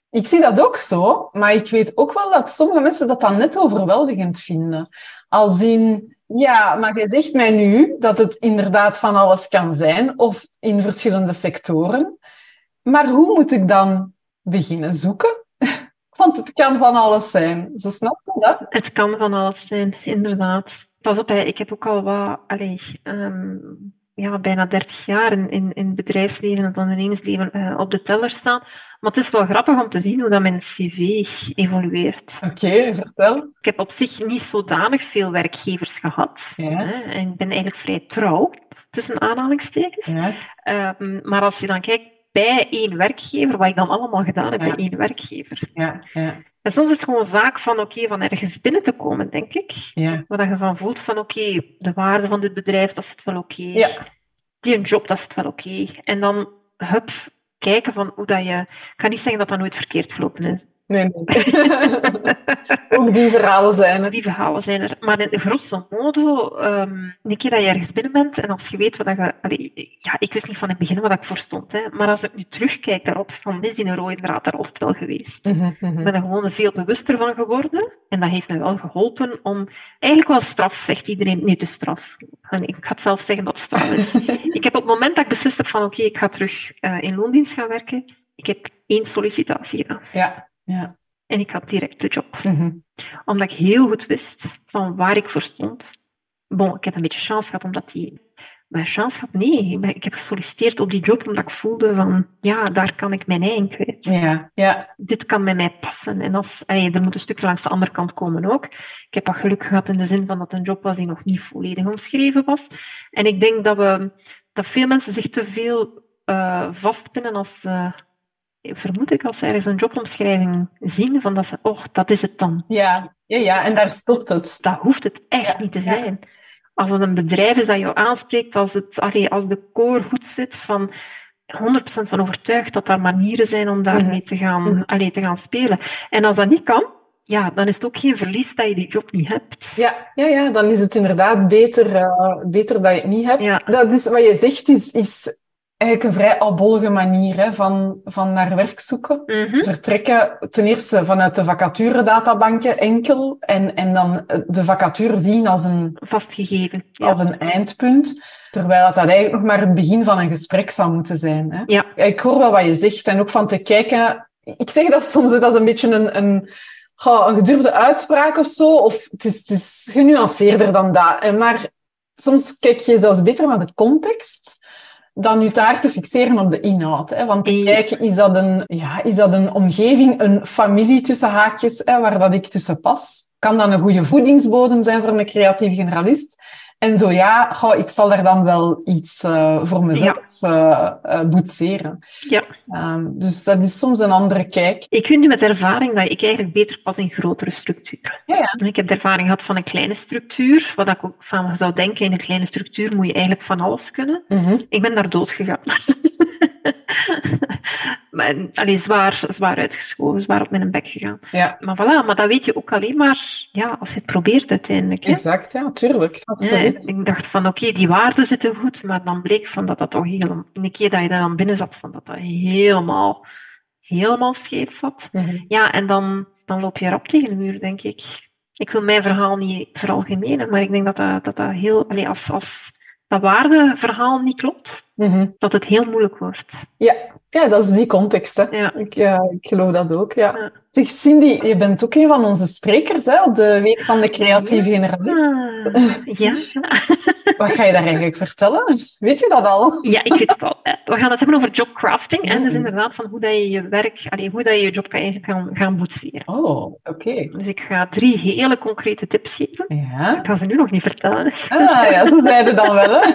ik 0.09 0.27
zie 0.27 0.41
dat 0.41 0.61
ook 0.61 0.77
zo, 0.77 1.29
maar 1.31 1.53
ik 1.53 1.69
weet 1.69 1.97
ook 1.97 2.13
wel 2.13 2.31
dat 2.31 2.49
sommige 2.49 2.79
mensen 2.79 3.07
dat 3.07 3.21
dan 3.21 3.37
net 3.37 3.57
overweldigend 3.57 4.39
vinden. 4.39 4.89
Als 5.29 5.61
in, 5.61 6.15
ja, 6.25 6.75
maar 6.75 6.99
je 6.99 7.07
zegt 7.09 7.33
mij 7.33 7.51
nu 7.51 7.95
dat 7.99 8.17
het 8.17 8.35
inderdaad 8.35 8.97
van 8.97 9.15
alles 9.15 9.47
kan 9.47 9.75
zijn, 9.75 10.19
of 10.19 10.47
in 10.59 10.81
verschillende 10.81 11.33
sectoren. 11.33 12.17
Maar 12.81 13.07
hoe 13.07 13.35
moet 13.35 13.51
ik 13.51 13.67
dan 13.67 14.13
beginnen 14.41 14.93
zoeken? 14.93 15.42
Want 16.23 16.37
het 16.37 16.53
kan 16.53 16.77
van 16.77 16.95
alles 16.95 17.31
zijn. 17.31 17.71
Zo 17.75 17.91
snap 17.91 18.19
je 18.23 18.39
dat? 18.39 18.57
Het 18.69 18.91
kan 18.91 19.17
van 19.17 19.33
alles 19.33 19.67
zijn, 19.67 19.93
inderdaad. 20.03 20.85
Pas 21.01 21.19
op, 21.19 21.27
hè, 21.27 21.39
ik 21.39 21.57
heb 21.57 21.71
ook 21.73 21.85
al 21.85 22.03
wat, 22.03 22.39
allez, 22.47 22.95
ehm, 23.03 23.57
ja, 24.13 24.39
bijna 24.39 24.65
30 24.65 25.05
jaar 25.05 25.31
in, 25.31 25.49
in, 25.49 25.73
in 25.73 25.85
het 25.85 25.95
bedrijfsleven 25.95 26.57
en 26.57 26.63
het 26.63 26.77
ondernemersleven 26.77 27.51
eh, 27.51 27.75
op 27.77 27.91
de 27.91 28.01
teller 28.01 28.29
staan. 28.29 28.59
Maar 28.99 29.11
het 29.11 29.17
is 29.17 29.29
wel 29.29 29.45
grappig 29.45 29.81
om 29.81 29.89
te 29.89 29.99
zien 29.99 30.19
hoe 30.19 30.29
dat 30.29 30.41
mijn 30.41 30.57
cv 30.57 30.97
evolueert. 31.55 32.39
Oké, 32.43 32.93
vertel. 32.93 33.35
Ik 33.35 33.65
heb 33.65 33.79
op 33.79 33.91
zich 33.91 34.25
niet 34.25 34.41
zodanig 34.41 35.01
veel 35.01 35.31
werkgevers 35.31 35.99
gehad. 35.99 36.53
Ja. 36.55 36.69
Hè, 36.69 37.01
en 37.01 37.27
ik 37.27 37.37
ben 37.37 37.47
eigenlijk 37.47 37.77
vrij 37.77 38.03
trouw, 38.07 38.51
tussen 38.89 39.21
aanhalingstekens. 39.21 40.07
Ja. 40.07 40.31
Ehm, 40.55 41.19
maar 41.23 41.41
als 41.41 41.59
je 41.59 41.67
dan 41.67 41.81
kijkt 41.81 42.12
bij 42.33 42.67
één 42.69 42.97
werkgever, 42.97 43.57
wat 43.57 43.67
ik 43.67 43.75
dan 43.75 43.89
allemaal 43.89 44.23
gedaan 44.23 44.51
heb 44.51 44.63
bij 44.63 44.75
één 44.75 44.97
werkgever. 44.97 45.59
Ja, 45.73 46.03
ja, 46.13 46.41
En 46.61 46.71
soms 46.71 46.89
is 46.89 46.95
het 46.95 47.05
gewoon 47.05 47.25
zaak 47.25 47.59
van, 47.59 47.79
oké, 47.79 48.07
van 48.07 48.21
ergens 48.21 48.61
binnen 48.61 48.83
te 48.83 48.95
komen, 48.95 49.29
denk 49.29 49.53
ik. 49.53 49.71
ja. 49.93 50.23
Waar 50.27 50.49
je 50.49 50.57
van 50.57 50.77
voelt 50.77 50.99
van, 50.99 51.17
oké, 51.17 51.61
de 51.77 51.91
waarde 51.95 52.27
van 52.27 52.41
dit 52.41 52.53
bedrijf, 52.53 52.93
dat 52.93 53.05
zit 53.05 53.23
wel 53.23 53.37
oké. 53.37 53.63
Ja. 53.63 54.07
Die 54.59 54.75
een 54.75 54.81
job, 54.81 55.07
dat 55.07 55.19
zit 55.19 55.33
wel 55.33 55.45
oké. 55.45 55.85
En 56.03 56.19
dan, 56.19 56.49
hup, 56.77 57.09
kijken 57.63 57.93
van 57.93 58.11
hoe 58.15 58.25
dat 58.25 58.45
je... 58.45 58.57
Ik 58.69 58.93
kan 58.95 59.09
niet 59.09 59.19
zeggen 59.19 59.37
dat 59.37 59.49
dat 59.49 59.59
nooit 59.59 59.75
verkeerd 59.75 60.13
gelopen 60.13 60.43
is. 60.43 60.65
Nee, 60.87 61.03
nee. 61.03 62.35
Ook 62.99 63.13
die 63.13 63.29
verhalen 63.29 63.75
zijn 63.75 64.03
er. 64.03 64.09
Die 64.09 64.23
verhalen 64.23 64.61
zijn 64.61 64.81
er. 64.81 64.95
Maar 64.99 65.19
in 65.19 65.39
grosso 65.39 65.87
modo, 65.89 66.57
um, 66.57 67.15
een 67.23 67.37
keer 67.37 67.51
dat 67.51 67.61
je 67.61 67.67
ergens 67.67 67.91
binnen 67.91 68.11
bent 68.11 68.39
en 68.39 68.49
als 68.49 68.67
je 68.67 68.77
weet 68.77 68.97
wat 68.97 69.07
je... 69.07 69.33
Allee, 69.41 69.97
ja, 69.99 70.15
ik 70.19 70.33
wist 70.33 70.47
niet 70.47 70.57
van 70.57 70.69
het 70.69 70.77
begin 70.77 71.01
wat 71.01 71.11
ik 71.11 71.23
voor 71.23 71.37
stond. 71.37 71.71
Hè, 71.71 71.79
maar 71.91 72.07
als 72.07 72.23
ik 72.23 72.35
nu 72.35 72.43
terugkijk 72.49 73.05
daarop, 73.05 73.31
van 73.31 73.61
is 73.61 73.75
die 73.75 73.85
een 73.85 73.95
rode 73.95 74.15
draad 74.15 74.43
daar 74.43 74.57
altijd 74.57 74.77
wel 74.77 74.93
geweest. 74.93 75.53
Mm 75.53 75.75
-hmm. 75.79 75.97
Ik 75.97 76.03
ben 76.03 76.13
er 76.13 76.21
gewoon 76.21 76.51
veel 76.51 76.71
bewuster 76.75 77.17
van 77.17 77.33
geworden. 77.33 77.97
En 78.09 78.19
dat 78.19 78.29
heeft 78.29 78.49
me 78.49 78.57
wel 78.57 78.77
geholpen 78.77 79.39
om... 79.43 79.67
Eigenlijk 79.99 80.31
wel 80.31 80.41
straf, 80.41 80.73
zegt 80.73 81.07
iedereen. 81.07 81.43
Nee, 81.43 81.55
de 81.55 81.65
straf. 81.65 82.15
ik 82.49 82.75
ga 82.79 82.89
het 82.89 83.01
zelf 83.01 83.19
zeggen 83.19 83.45
dat 83.45 83.53
het 83.53 83.63
straf 83.63 83.89
is. 83.89 84.13
ik 84.63 84.71
heb 84.73 84.81
op 84.81 84.89
het 84.89 84.99
moment 84.99 85.15
dat 85.15 85.23
ik 85.23 85.29
beslist 85.29 85.57
heb 85.57 85.67
van 85.67 85.83
oké, 85.83 86.01
ik 86.01 86.17
ga 86.17 86.27
terug 86.27 86.81
uh, 86.81 87.01
in 87.01 87.15
loondienst 87.15 87.53
gaan 87.53 87.67
werken, 87.67 88.15
ik 88.35 88.45
heb 88.45 88.67
één 88.87 89.05
sollicitatie 89.05 89.81
gedaan. 89.81 90.01
Ja. 90.11 90.49
Ja. 90.63 90.97
En 91.25 91.39
ik 91.39 91.51
had 91.51 91.69
direct 91.69 92.01
de 92.01 92.07
job. 92.07 92.39
Mm 92.43 92.83
Omdat 93.25 93.51
ik 93.51 93.57
heel 93.57 93.87
goed 93.87 94.05
wist 94.05 94.59
van 94.65 94.95
waar 94.95 95.17
ik 95.17 95.29
voor 95.29 95.41
stond. 95.41 95.91
Bon, 96.47 96.75
ik 96.75 96.83
heb 96.83 96.95
een 96.95 97.01
beetje 97.01 97.19
chance 97.19 97.49
gehad, 97.49 97.63
omdat 97.63 97.91
die... 97.91 98.31
Maar 98.67 98.85
chance 98.85 99.19
had? 99.19 99.33
Nee. 99.33 99.79
Ik 99.79 100.03
heb 100.03 100.13
gesolliciteerd 100.13 100.79
op 100.79 100.91
die 100.91 101.01
job 101.01 101.27
omdat 101.27 101.43
ik 101.43 101.49
voelde 101.49 101.95
van... 101.95 102.27
Ja, 102.41 102.63
daar 102.63 102.95
kan 102.95 103.13
ik 103.13 103.27
mijn 103.27 103.41
eigen 103.41 103.69
kwijt. 103.69 104.05
Ja, 104.05 104.51
ja. 104.53 104.93
Dit 104.97 105.25
kan 105.25 105.43
bij 105.43 105.55
mij 105.55 105.77
passen. 105.79 106.21
En 106.21 106.35
als, 106.35 106.63
allee, 106.65 106.91
er 106.91 107.03
moet 107.03 107.13
een 107.13 107.19
stuk 107.19 107.41
langs 107.41 107.63
de 107.63 107.69
andere 107.69 107.91
kant 107.91 108.13
komen 108.13 108.51
ook. 108.51 108.65
Ik 108.65 109.07
heb 109.09 109.27
wat 109.27 109.35
geluk 109.35 109.63
gehad 109.63 109.89
in 109.89 109.97
de 109.97 110.05
zin 110.05 110.25
van 110.27 110.37
dat 110.37 110.51
het 110.51 110.59
een 110.59 110.65
job 110.65 110.83
was 110.83 110.97
die 110.97 111.07
nog 111.07 111.25
niet 111.25 111.41
volledig 111.41 111.85
omschreven 111.85 112.45
was. 112.45 112.69
En 113.09 113.25
ik 113.25 113.39
denk 113.39 113.63
dat, 113.63 113.77
we, 113.77 114.11
dat 114.53 114.67
veel 114.67 114.87
mensen 114.87 115.13
zich 115.13 115.29
te 115.29 115.43
veel 115.43 116.03
uh, 116.25 116.67
vastpinnen 116.71 117.35
als 117.35 117.59
ze 117.59 117.91
vermoed 118.61 119.11
ik, 119.11 119.23
als 119.23 119.37
ze 119.37 119.45
ergens 119.45 119.65
een 119.65 119.75
jobomschrijving 119.75 120.69
zien, 120.79 121.21
van 121.21 121.33
dat 121.33 121.45
ze, 121.45 121.57
oh, 121.61 121.83
dat 121.91 122.09
is 122.09 122.21
het 122.21 122.37
dan. 122.37 122.63
Ja, 122.67 123.15
ja, 123.25 123.37
ja 123.37 123.63
en 123.63 123.75
daar 123.75 123.95
stopt 123.95 124.29
het. 124.29 124.57
Dat 124.61 124.79
hoeft 124.79 125.03
het 125.03 125.25
echt 125.29 125.59
niet 125.59 125.71
te 125.71 125.81
zijn. 125.81 126.19
Als 126.73 126.89
het 126.89 127.01
een 127.01 127.13
bedrijf 127.13 127.57
is 127.57 127.65
dat 127.65 127.79
jou 127.79 127.95
aanspreekt, 127.95 128.55
als, 128.55 128.73
het, 128.73 128.99
allee, 128.99 129.29
als 129.29 129.47
de 129.47 129.69
core 129.73 130.03
goed 130.03 130.25
zit, 130.25 130.55
van 130.55 130.91
100% 130.91 130.93
van 131.83 132.21
overtuigd 132.21 132.73
dat 132.73 132.89
er 132.89 133.01
manieren 133.01 133.47
zijn 133.47 133.69
om 133.69 133.83
daarmee 133.83 134.19
mhm. 134.19 134.25
te, 134.25 134.37
gaan, 134.37 134.61
mm 134.61 134.81
allee, 134.85 135.11
te 135.11 135.21
gaan 135.21 135.37
spelen. 135.37 135.77
En 136.09 136.25
als 136.25 136.35
dat 136.35 136.49
niet 136.49 136.63
kan, 136.63 136.91
ja, 137.23 137.49
dan 137.49 137.67
is 137.67 137.75
het 137.75 137.85
ook 137.85 137.97
geen 137.97 138.17
verlies 138.17 138.55
dat 138.55 138.67
je 138.67 138.75
die 138.75 138.87
job 138.87 139.11
niet 139.11 139.27
hebt. 139.27 139.75
Ja, 139.75 140.11
ja, 140.15 140.25
ja 140.25 140.51
dan 140.51 140.65
is 140.65 140.79
het 140.79 140.95
inderdaad 140.95 141.47
beter, 141.47 141.95
uh, 141.95 142.37
beter 142.45 142.81
dat 142.81 142.95
je 142.95 143.01
het 143.01 143.09
niet 143.09 143.25
hebt. 143.25 143.43
Ja. 143.43 143.61
Dat 143.65 143.91
is 143.91 144.05
wat 144.05 144.23
je 144.23 144.37
zegt, 144.41 144.69
is, 144.69 144.91
is 144.91 145.37
eigenlijk 145.77 146.03
een 146.03 146.21
vrij 146.21 146.39
albollige 146.39 146.89
manier 146.89 147.35
hè, 147.35 147.53
van, 147.53 148.01
van 148.05 148.33
naar 148.33 148.55
werk 148.55 148.79
zoeken. 148.79 149.21
Mhm. 149.25 149.63
Vertrekken 149.63 150.37
ten 150.49 150.65
eerste 150.65 151.05
vanuit 151.05 151.35
de 151.35 151.43
vacaturedatabanken 151.43 152.79
enkel 152.79 153.37
en, 153.39 153.75
en 153.75 153.93
dan 153.93 154.23
de 154.47 154.65
vacature 154.65 155.19
zien 155.19 155.47
als 155.47 155.63
een 155.63 155.97
vastgegeven, 155.99 156.83
ja. 156.91 157.07
als 157.11 157.19
een 157.19 157.39
eindpunt. 157.39 158.21
Terwijl 158.49 158.85
dat, 158.85 158.93
dat 158.93 159.05
eigenlijk 159.05 159.33
nog 159.33 159.43
maar 159.43 159.59
het 159.59 159.73
begin 159.73 160.03
van 160.03 160.19
een 160.19 160.29
gesprek 160.29 160.71
zou 160.71 160.93
moeten 160.93 161.17
zijn. 161.17 161.51
Hè. 161.51 161.63
Ja. 161.65 161.85
Ik 161.95 162.19
hoor 162.19 162.37
wel 162.37 162.51
wat 162.51 162.65
je 162.65 162.75
zegt 162.75 163.07
en 163.07 163.19
ook 163.19 163.29
van 163.29 163.47
te 163.47 163.57
kijken. 163.57 164.29
Ik 164.43 164.69
zeg 164.69 164.89
dat 164.89 165.03
soms, 165.03 165.31
dat 165.39 165.53
is 165.53 165.59
een 165.59 165.65
beetje 165.65 165.91
een, 165.91 166.17
een, 166.17 166.49
een 166.95 167.35
gedurfde 167.35 167.71
uitspraak 167.71 168.37
of 168.37 168.47
zo. 168.47 168.75
Of 168.75 169.07
het 169.11 169.25
is, 169.25 169.37
het 169.37 169.49
is 169.49 169.87
genuanceerder 169.91 170.71
dan 170.71 170.91
dat. 170.91 171.37
Maar 171.37 171.69
soms 172.13 172.59
kijk 172.59 172.79
je 172.79 172.99
zelfs 172.99 173.21
beter 173.21 173.47
naar 173.47 173.65
de 173.65 173.73
context 173.73 174.61
dan 175.13 175.39
nu 175.39 175.51
daar 175.51 175.81
te 175.81 175.89
fixeren 175.89 176.39
op 176.39 176.51
de 176.51 176.59
inhoud. 176.59 177.09
Hè? 177.09 177.25
Want 177.25 177.45
te 177.45 177.61
kijken, 177.63 177.99
is 177.99 178.15
dat, 178.15 178.35
een, 178.35 178.63
ja, 178.65 179.03
is 179.03 179.15
dat 179.15 179.33
een 179.33 179.53
omgeving, 179.53 180.21
een 180.21 180.45
familie 180.45 181.01
tussen 181.01 181.29
haakjes, 181.29 181.81
hè, 181.85 181.99
waar 181.99 182.19
dat 182.19 182.33
ik 182.33 182.47
tussen 182.47 182.79
pas? 182.79 183.23
Kan 183.39 183.57
dat 183.57 183.71
een 183.71 183.79
goede 183.79 184.05
voedingsbodem 184.05 184.83
zijn 184.83 185.01
voor 185.01 185.09
een 185.09 185.25
creatief 185.25 185.75
generalist? 185.75 186.35
En 186.83 186.97
zo 186.97 187.11
ja, 187.11 187.53
goh, 187.53 187.77
ik 187.77 187.89
zal 187.89 188.09
daar 188.09 188.23
dan 188.23 188.43
wel 188.43 188.81
iets 188.85 189.23
uh, 189.23 189.59
voor 189.63 189.85
mezelf 189.85 190.37
ja. 190.39 190.99
uh, 191.05 191.15
uh, 191.15 191.29
boetseren. 191.29 191.99
Ja. 192.19 192.43
Um, 192.71 193.19
dus 193.19 193.43
dat 193.43 193.59
is 193.59 193.79
soms 193.79 193.99
een 193.99 194.11
andere 194.11 194.47
kijk. 194.47 194.85
Ik 194.89 195.05
vind 195.05 195.19
nu 195.19 195.27
met 195.27 195.41
ervaring 195.41 195.93
dat 195.93 196.11
ik 196.11 196.23
eigenlijk 196.23 196.53
beter 196.53 196.79
pas 196.83 196.97
in 196.97 197.09
grotere 197.09 197.51
structuren. 197.51 198.21
Ja, 198.25 198.35
ja. 198.35 198.67
Ik 198.67 198.75
heb 198.75 198.87
de 198.87 198.93
ervaring 198.93 199.23
gehad 199.23 199.43
van 199.43 199.55
een 199.55 199.63
kleine 199.63 199.95
structuur. 199.95 200.73
Wat 200.75 200.89
ik 200.89 201.03
ook 201.03 201.15
van 201.19 201.55
zou 201.55 201.73
denken, 201.73 202.05
in 202.05 202.11
een 202.11 202.17
kleine 202.17 202.45
structuur 202.45 202.95
moet 202.95 203.05
je 203.05 203.13
eigenlijk 203.13 203.45
van 203.45 203.59
alles 203.59 203.91
kunnen. 203.91 204.23
Mm 204.27 204.37
-hmm. 204.37 204.65
Ik 204.69 204.81
ben 204.81 204.95
daar 204.95 205.09
dood 205.09 205.29
gegaan. 205.29 205.59
maar, 208.11 208.35
allee, 208.53 208.77
zwaar, 208.77 209.13
zwaar 209.27 209.57
uitgeschoven, 209.57 210.19
zwaar 210.19 210.41
op 210.41 210.49
mijn 210.49 210.71
bek 210.71 210.87
gegaan. 210.87 211.19
Ja. 211.31 211.57
Maar 211.59 211.77
voilà, 211.81 212.05
maar 212.05 212.15
dat 212.15 212.27
weet 212.27 212.45
je 212.45 212.55
ook 212.55 212.73
alleen 212.73 212.97
maar 212.97 213.17
ja, 213.51 213.77
als 213.79 213.89
je 213.89 213.95
het 213.95 214.05
probeert 214.05 214.51
uiteindelijk. 214.51 215.03
Hè? 215.03 215.13
Exact, 215.13 215.51
ja, 215.51 215.71
tuurlijk. 215.71 216.21
Absoluut. 216.23 216.83
Ja, 216.85 216.93
ik 216.93 217.05
dacht 217.05 217.27
van, 217.27 217.47
oké, 217.47 217.61
okay, 217.61 217.73
die 217.73 217.87
waarden 217.87 218.25
zitten 218.25 218.55
goed, 218.55 218.83
maar 218.83 219.03
dan 219.03 219.21
bleek 219.21 219.47
van 219.47 219.65
dat 219.65 219.77
dat 219.77 219.91
toch 219.91 220.05
helemaal... 220.05 220.43
Een 220.53 220.71
keer 220.71 220.89
dat 220.89 221.01
je 221.01 221.09
daar 221.09 221.19
dan 221.19 221.35
binnen 221.35 221.57
zat, 221.57 221.77
van 221.77 221.91
dat 221.91 222.05
dat 222.05 222.15
helemaal, 222.15 223.25
helemaal 223.79 224.33
scheef 224.33 224.71
zat. 224.71 225.09
Mm 225.11 225.23
-hmm. 225.23 225.45
Ja, 225.47 225.71
en 225.71 225.87
dan, 225.87 226.27
dan 226.45 226.61
loop 226.61 226.77
je 226.77 226.87
rap 226.87 227.07
tegen 227.07 227.29
de 227.29 227.35
muur, 227.35 227.59
denk 227.59 227.81
ik. 227.81 228.31
Ik 228.53 228.69
wil 228.69 228.83
mijn 228.83 229.03
verhaal 229.03 229.35
niet 229.35 229.69
veralgemenen, 229.71 230.49
maar 230.49 230.61
ik 230.61 230.71
denk 230.71 230.85
dat 230.85 230.95
dat, 230.95 231.25
dat, 231.25 231.37
dat 231.37 231.51
heel... 231.51 231.89
Allee, 231.89 232.07
als, 232.07 232.31
als 232.31 232.71
dat 233.07 233.21
waardeverhaal 233.21 234.19
niet 234.19 234.35
klopt, 234.35 234.92
mm 234.95 235.11
-hmm. 235.11 235.35
dat 235.37 235.53
het 235.53 235.65
heel 235.65 235.85
moeilijk 235.85 236.17
wordt. 236.17 236.73
Ja, 236.77 236.95
ja 237.29 237.47
dat 237.47 237.65
is 237.65 237.71
die 237.71 237.85
context. 237.85 238.37
Hè. 238.37 238.43
Ja. 238.51 238.73
Ik, 238.73 238.93
ja, 238.93 239.29
ik 239.39 239.47
geloof 239.47 239.71
dat 239.71 239.91
ook. 239.91 240.13
Ja. 240.13 240.31
Ja. 240.37 240.51
Zeg, 240.73 240.87
Cindy, 240.87 241.47
je 241.47 241.57
bent 241.57 241.83
ook 241.83 241.95
een 241.95 242.07
van 242.07 242.25
onze 242.25 242.47
sprekers 242.47 243.05
hè, 243.05 243.23
op 243.23 243.35
de 243.35 243.61
Week 243.61 243.83
van 243.83 244.01
de 244.01 244.09
Creatieve 244.09 244.69
Generalist. 244.69 245.75
Ah, 245.75 246.05
ja. 246.05 246.31
Wat 247.37 247.51
ga 247.51 247.63
je 247.63 247.71
daar 247.71 247.83
eigenlijk 247.83 248.17
vertellen? 248.17 248.79
Weet 248.99 249.19
je 249.19 249.25
dat 249.29 249.45
al? 249.45 249.77
Ja, 249.81 250.03
ik 250.03 250.13
weet 250.13 250.29
het 250.29 250.43
al. 250.43 250.59
We 250.85 250.97
gaan 250.97 251.09
het 251.09 251.19
hebben 251.19 251.37
over 251.37 251.49
jobcrafting. 251.49 252.21
En 252.21 252.43
dus 252.43 252.53
inderdaad 252.53 252.95
van 252.95 253.07
hoe 253.09 253.19
dat 253.19 253.31
je 253.31 253.49
je 253.49 253.67
werk, 253.67 254.05
allee, 254.09 254.29
hoe 254.29 254.43
dat 254.43 254.53
je 254.53 254.61
je 254.61 254.69
job 254.69 254.87
kan 254.87 254.99
eigenlijk 254.99 255.31
gaan, 255.31 255.49
gaan 255.53 255.77
boetseren. 255.77 256.21
Oh, 256.25 256.63
oké. 256.63 256.79
Okay. 256.83 257.29
Dus 257.37 257.47
ik 257.47 257.59
ga 257.59 257.87
drie 257.87 258.17
hele 258.17 258.57
concrete 258.57 259.07
tips 259.07 259.35
geven. 259.35 259.65
Ja. 259.67 260.17
Ik 260.17 260.25
ga 260.25 260.35
ze 260.35 260.45
nu 260.45 260.55
nog 260.55 260.71
niet 260.71 260.81
vertellen. 260.81 261.25
Ah 261.49 261.91
ja, 261.91 262.05
ze 262.05 262.21
zeiden 262.23 262.55
dan 262.55 262.73
wel, 262.73 263.01
hè? 263.01 263.11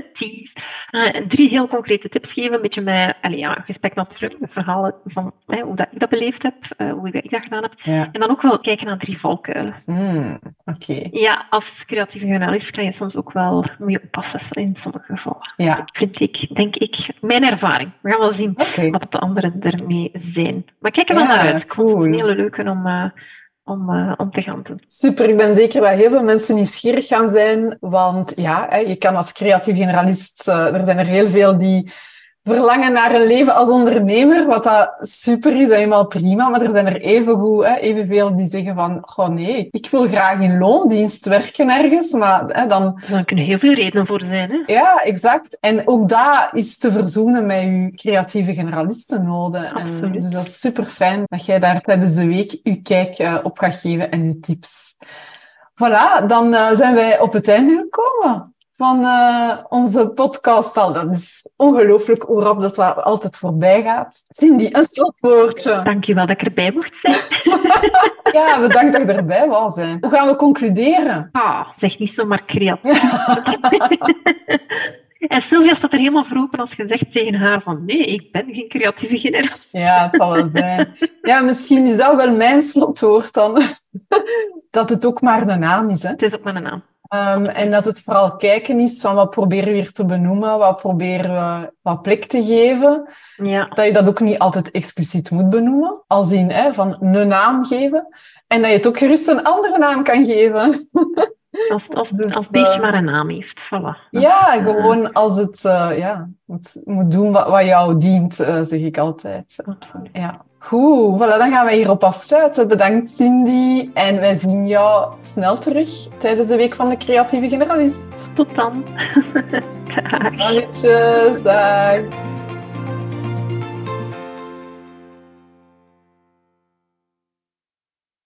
Uh, 0.90 1.08
drie 1.08 1.48
heel 1.48 1.68
concrete 1.68 2.08
tips 2.08 2.32
geven, 2.32 2.54
een 2.54 2.62
beetje 2.62 2.80
met 2.80 3.16
allee, 3.20 3.38
ja, 3.38 3.52
gesprek 3.52 3.94
naar 3.94 4.06
het 4.18 4.34
verhalen 4.40 4.94
van 5.04 5.32
hè, 5.46 5.60
hoe 5.60 5.76
dat 5.76 5.88
ik 5.90 6.00
dat 6.00 6.08
beleefd 6.08 6.42
heb, 6.42 6.54
uh, 6.78 6.92
hoe 6.92 7.10
ik 7.10 7.30
dat 7.30 7.42
gedaan 7.42 7.62
heb. 7.62 7.72
Ja. 7.76 8.08
En 8.12 8.20
dan 8.20 8.30
ook 8.30 8.42
wel 8.42 8.58
kijken 8.58 8.86
naar 8.86 8.98
drie 8.98 9.18
valkuilen. 9.18 9.74
Mm, 9.86 10.38
oké. 10.64 10.92
Okay. 10.92 11.08
Ja, 11.10 11.46
als 11.50 11.84
creatieve 11.86 12.26
journalist 12.26 12.70
kan 12.70 12.84
je 12.84 12.92
soms 12.92 13.16
ook 13.16 13.32
wel, 13.32 13.64
moet 13.78 13.92
je 13.92 14.02
oppassen 14.02 14.62
in 14.62 14.76
sommige 14.76 15.04
gevallen. 15.14 15.54
Ja. 15.56 15.88
Vind 15.92 16.20
ik, 16.20 16.54
denk 16.54 16.76
ik, 16.76 17.08
mijn 17.20 17.44
ervaring. 17.44 17.92
We 18.00 18.10
gaan 18.10 18.18
wel 18.18 18.32
zien 18.32 18.54
okay. 18.60 18.90
wat 18.90 19.12
de 19.12 19.18
anderen 19.18 19.60
ermee 19.60 20.10
zijn. 20.12 20.64
Maar 20.78 20.90
kijk 20.90 21.08
er 21.08 21.14
wel 21.14 21.24
Ja, 21.24 21.34
naar 21.34 21.46
uit. 21.46 21.62
Ik 21.62 21.74
vond 21.74 21.88
het 21.88 22.04
een 22.04 22.12
hele 22.12 22.34
leuke 22.34 22.70
om, 22.70 22.86
uh, 22.86 23.04
om, 23.64 23.90
uh, 23.90 24.12
om 24.16 24.30
te 24.30 24.42
gaan 24.42 24.62
doen. 24.62 24.82
Super, 24.88 25.28
ik 25.28 25.36
ben 25.36 25.54
zeker 25.54 25.80
dat 25.80 25.90
heel 25.90 26.10
veel 26.10 26.22
mensen 26.22 26.54
nieuwsgierig 26.54 27.06
gaan 27.06 27.30
zijn, 27.30 27.76
want 27.80 28.32
ja, 28.36 28.74
je 28.74 28.96
kan 28.96 29.16
als 29.16 29.32
creatief 29.32 29.76
generalist, 29.76 30.48
uh, 30.48 30.74
er 30.74 30.84
zijn 30.84 30.98
er 30.98 31.06
heel 31.06 31.28
veel 31.28 31.58
die 31.58 31.92
verlangen 32.44 32.92
naar 32.92 33.14
een 33.14 33.26
leven 33.26 33.54
als 33.54 33.68
ondernemer, 33.68 34.46
wat 34.46 34.64
dat 34.64 34.94
super 35.00 35.60
is, 35.60 35.68
helemaal 35.68 36.06
prima, 36.06 36.48
maar 36.48 36.62
er 36.62 36.72
zijn 36.72 36.86
er 36.86 37.00
evengoed, 37.00 37.64
hè, 37.64 37.74
evenveel 37.74 38.36
die 38.36 38.48
zeggen 38.48 38.74
van, 38.74 38.98
goh 39.00 39.28
nee, 39.28 39.68
ik 39.70 39.88
wil 39.90 40.08
graag 40.08 40.40
in 40.40 40.58
loondienst 40.58 41.26
werken 41.26 41.70
ergens, 41.70 42.12
maar 42.12 42.44
hè, 42.46 42.66
dan... 42.66 42.94
Dus 43.00 43.08
daar 43.08 43.24
kunnen 43.24 43.44
heel 43.44 43.58
veel 43.58 43.72
redenen 43.72 44.06
voor 44.06 44.22
zijn. 44.22 44.50
Hè? 44.50 44.72
Ja, 44.72 44.96
exact. 44.96 45.58
En 45.60 45.88
ook 45.88 46.08
dat 46.08 46.48
is 46.52 46.78
te 46.78 46.92
verzoenen 46.92 47.46
met 47.46 47.62
je 47.62 47.92
creatieve 47.94 48.54
generalistennoden. 48.54 49.72
Absoluut. 49.72 50.16
En 50.16 50.22
dus 50.22 50.32
dat 50.32 50.46
is 50.46 50.60
super 50.60 50.84
fijn 50.84 51.22
dat 51.24 51.46
jij 51.46 51.58
daar 51.58 51.80
tijdens 51.80 52.14
de 52.14 52.26
week 52.26 52.60
je 52.62 52.82
kijk 52.82 53.18
uh, 53.18 53.38
op 53.42 53.58
gaat 53.58 53.74
geven 53.74 54.10
en 54.10 54.26
je 54.26 54.40
tips. 54.40 54.94
Voilà, 55.74 56.26
dan 56.26 56.52
uh, 56.52 56.70
zijn 56.70 56.94
wij 56.94 57.20
op 57.20 57.32
het 57.32 57.48
einde 57.48 57.76
gekomen 57.76 58.51
van 58.82 59.04
uh, 59.04 59.58
onze 59.68 60.08
podcast 60.08 60.76
al. 60.76 60.92
Dat 60.92 61.12
is 61.12 61.46
ongelooflijk 61.56 62.22
hoe 62.22 62.42
rap 62.42 62.60
dat, 62.60 62.74
dat 62.74 63.02
altijd 63.02 63.36
voorbij 63.36 63.82
gaat. 63.82 64.24
Cindy, 64.28 64.68
een 64.72 64.86
slotwoordje. 64.90 65.80
Dankjewel 65.84 66.26
dat 66.26 66.40
ik 66.40 66.46
erbij 66.46 66.72
mocht 66.72 66.96
zijn. 66.96 67.20
ja, 68.38 68.60
bedankt 68.60 68.92
dat 68.92 69.02
je 69.02 69.12
erbij 69.12 69.48
wou 69.48 69.72
zijn. 69.72 69.98
Hoe 70.00 70.10
gaan 70.10 70.26
we 70.26 70.36
concluderen? 70.36 71.28
Ah, 71.32 71.68
zeg 71.76 71.98
niet 71.98 72.10
zomaar 72.10 72.44
creatief. 72.44 73.02
en 75.34 75.42
Sylvia 75.42 75.74
staat 75.74 75.92
er 75.92 75.98
helemaal 75.98 76.24
voor 76.24 76.38
open 76.38 76.58
als 76.58 76.74
je 76.74 76.88
zegt 76.88 77.12
tegen 77.12 77.34
haar 77.34 77.62
van 77.62 77.84
nee, 77.84 78.04
ik 78.04 78.32
ben 78.32 78.54
geen 78.54 78.68
creatieve 78.68 79.18
generalist. 79.18 79.72
Ja, 79.72 80.08
het 80.10 80.16
zal 80.16 80.32
wel 80.32 80.48
zijn. 80.48 80.96
Ja, 81.22 81.40
misschien 81.40 81.86
is 81.86 81.96
dat 81.96 82.16
wel 82.16 82.36
mijn 82.36 82.62
slotwoord 82.62 83.32
dan. 83.32 83.62
dat 84.70 84.88
het 84.88 85.04
ook 85.04 85.20
maar 85.20 85.48
een 85.48 85.60
naam 85.60 85.90
is. 85.90 86.02
Hè? 86.02 86.08
Het 86.08 86.22
is 86.22 86.36
ook 86.36 86.44
maar 86.44 86.56
een 86.56 86.62
naam. 86.62 86.82
Ehm, 87.12 87.44
en 87.44 87.70
dat 87.70 87.84
het 87.84 88.00
vooral 88.00 88.36
kijken 88.36 88.80
is 88.80 89.00
van 89.00 89.14
wat 89.14 89.30
proberen 89.30 89.68
we 89.68 89.74
hier 89.74 89.92
te 89.92 90.04
benoemen, 90.04 90.58
wat 90.58 90.76
proberen 90.76 91.30
we 91.30 91.72
wat 91.82 92.02
plek 92.02 92.24
te 92.24 92.44
geven. 92.44 93.08
Ja. 93.36 93.60
Dat 93.74 93.86
je 93.86 93.92
dat 93.92 94.06
ook 94.06 94.20
niet 94.20 94.38
altijd 94.38 94.70
expliciet 94.70 95.30
moet 95.30 95.48
benoemen, 95.48 96.02
als 96.06 96.30
in 96.30 96.50
hè, 96.50 96.72
van 96.72 96.96
een 97.00 97.28
naam 97.28 97.64
geven. 97.64 98.06
En 98.46 98.60
dat 98.60 98.70
je 98.70 98.76
het 98.76 98.86
ook 98.86 98.98
gerust 98.98 99.28
een 99.28 99.44
andere 99.44 99.78
naam 99.78 100.02
kan 100.02 100.24
geven. 100.24 100.88
Als, 101.68 101.90
als, 101.90 102.10
dus, 102.18 102.34
als 102.34 102.46
het 102.46 102.54
beestje 102.54 102.80
maar 102.80 102.94
een 102.94 103.04
naam 103.04 103.28
heeft, 103.28 103.70
voilà. 103.74 104.08
Ja, 104.10 104.56
eh, 104.56 104.64
gewoon 104.64 105.12
als 105.12 105.36
het 105.36 105.64
uh, 105.64 105.98
ja, 105.98 106.28
moet, 106.44 106.80
moet 106.84 107.10
doen 107.10 107.32
wat, 107.32 107.48
wat 107.48 107.64
jou 107.64 107.98
dient, 107.98 108.34
zeg 108.34 108.80
ik 108.80 108.98
altijd. 108.98 109.56
Absoluut. 109.64 110.08
Ja. 110.12 110.44
Goed, 110.64 111.18
voilà, 111.18 111.38
dan 111.38 111.50
gaan 111.50 111.64
wij 111.64 111.76
hierop 111.76 112.04
afsluiten. 112.04 112.68
Bedankt 112.68 113.10
Cindy. 113.16 113.90
En 113.94 114.20
wij 114.20 114.34
zien 114.34 114.66
jou 114.66 115.12
snel 115.22 115.58
terug 115.58 115.88
tijdens 116.18 116.48
de 116.48 116.56
Week 116.56 116.74
van 116.74 116.88
de 116.88 116.96
Creatieve 116.96 117.48
Generalist. 117.48 118.04
Tot 118.34 118.54
dan. 118.54 118.84
dag. 119.94 120.36
Dankjes, 120.36 121.42
dag. 121.42 122.00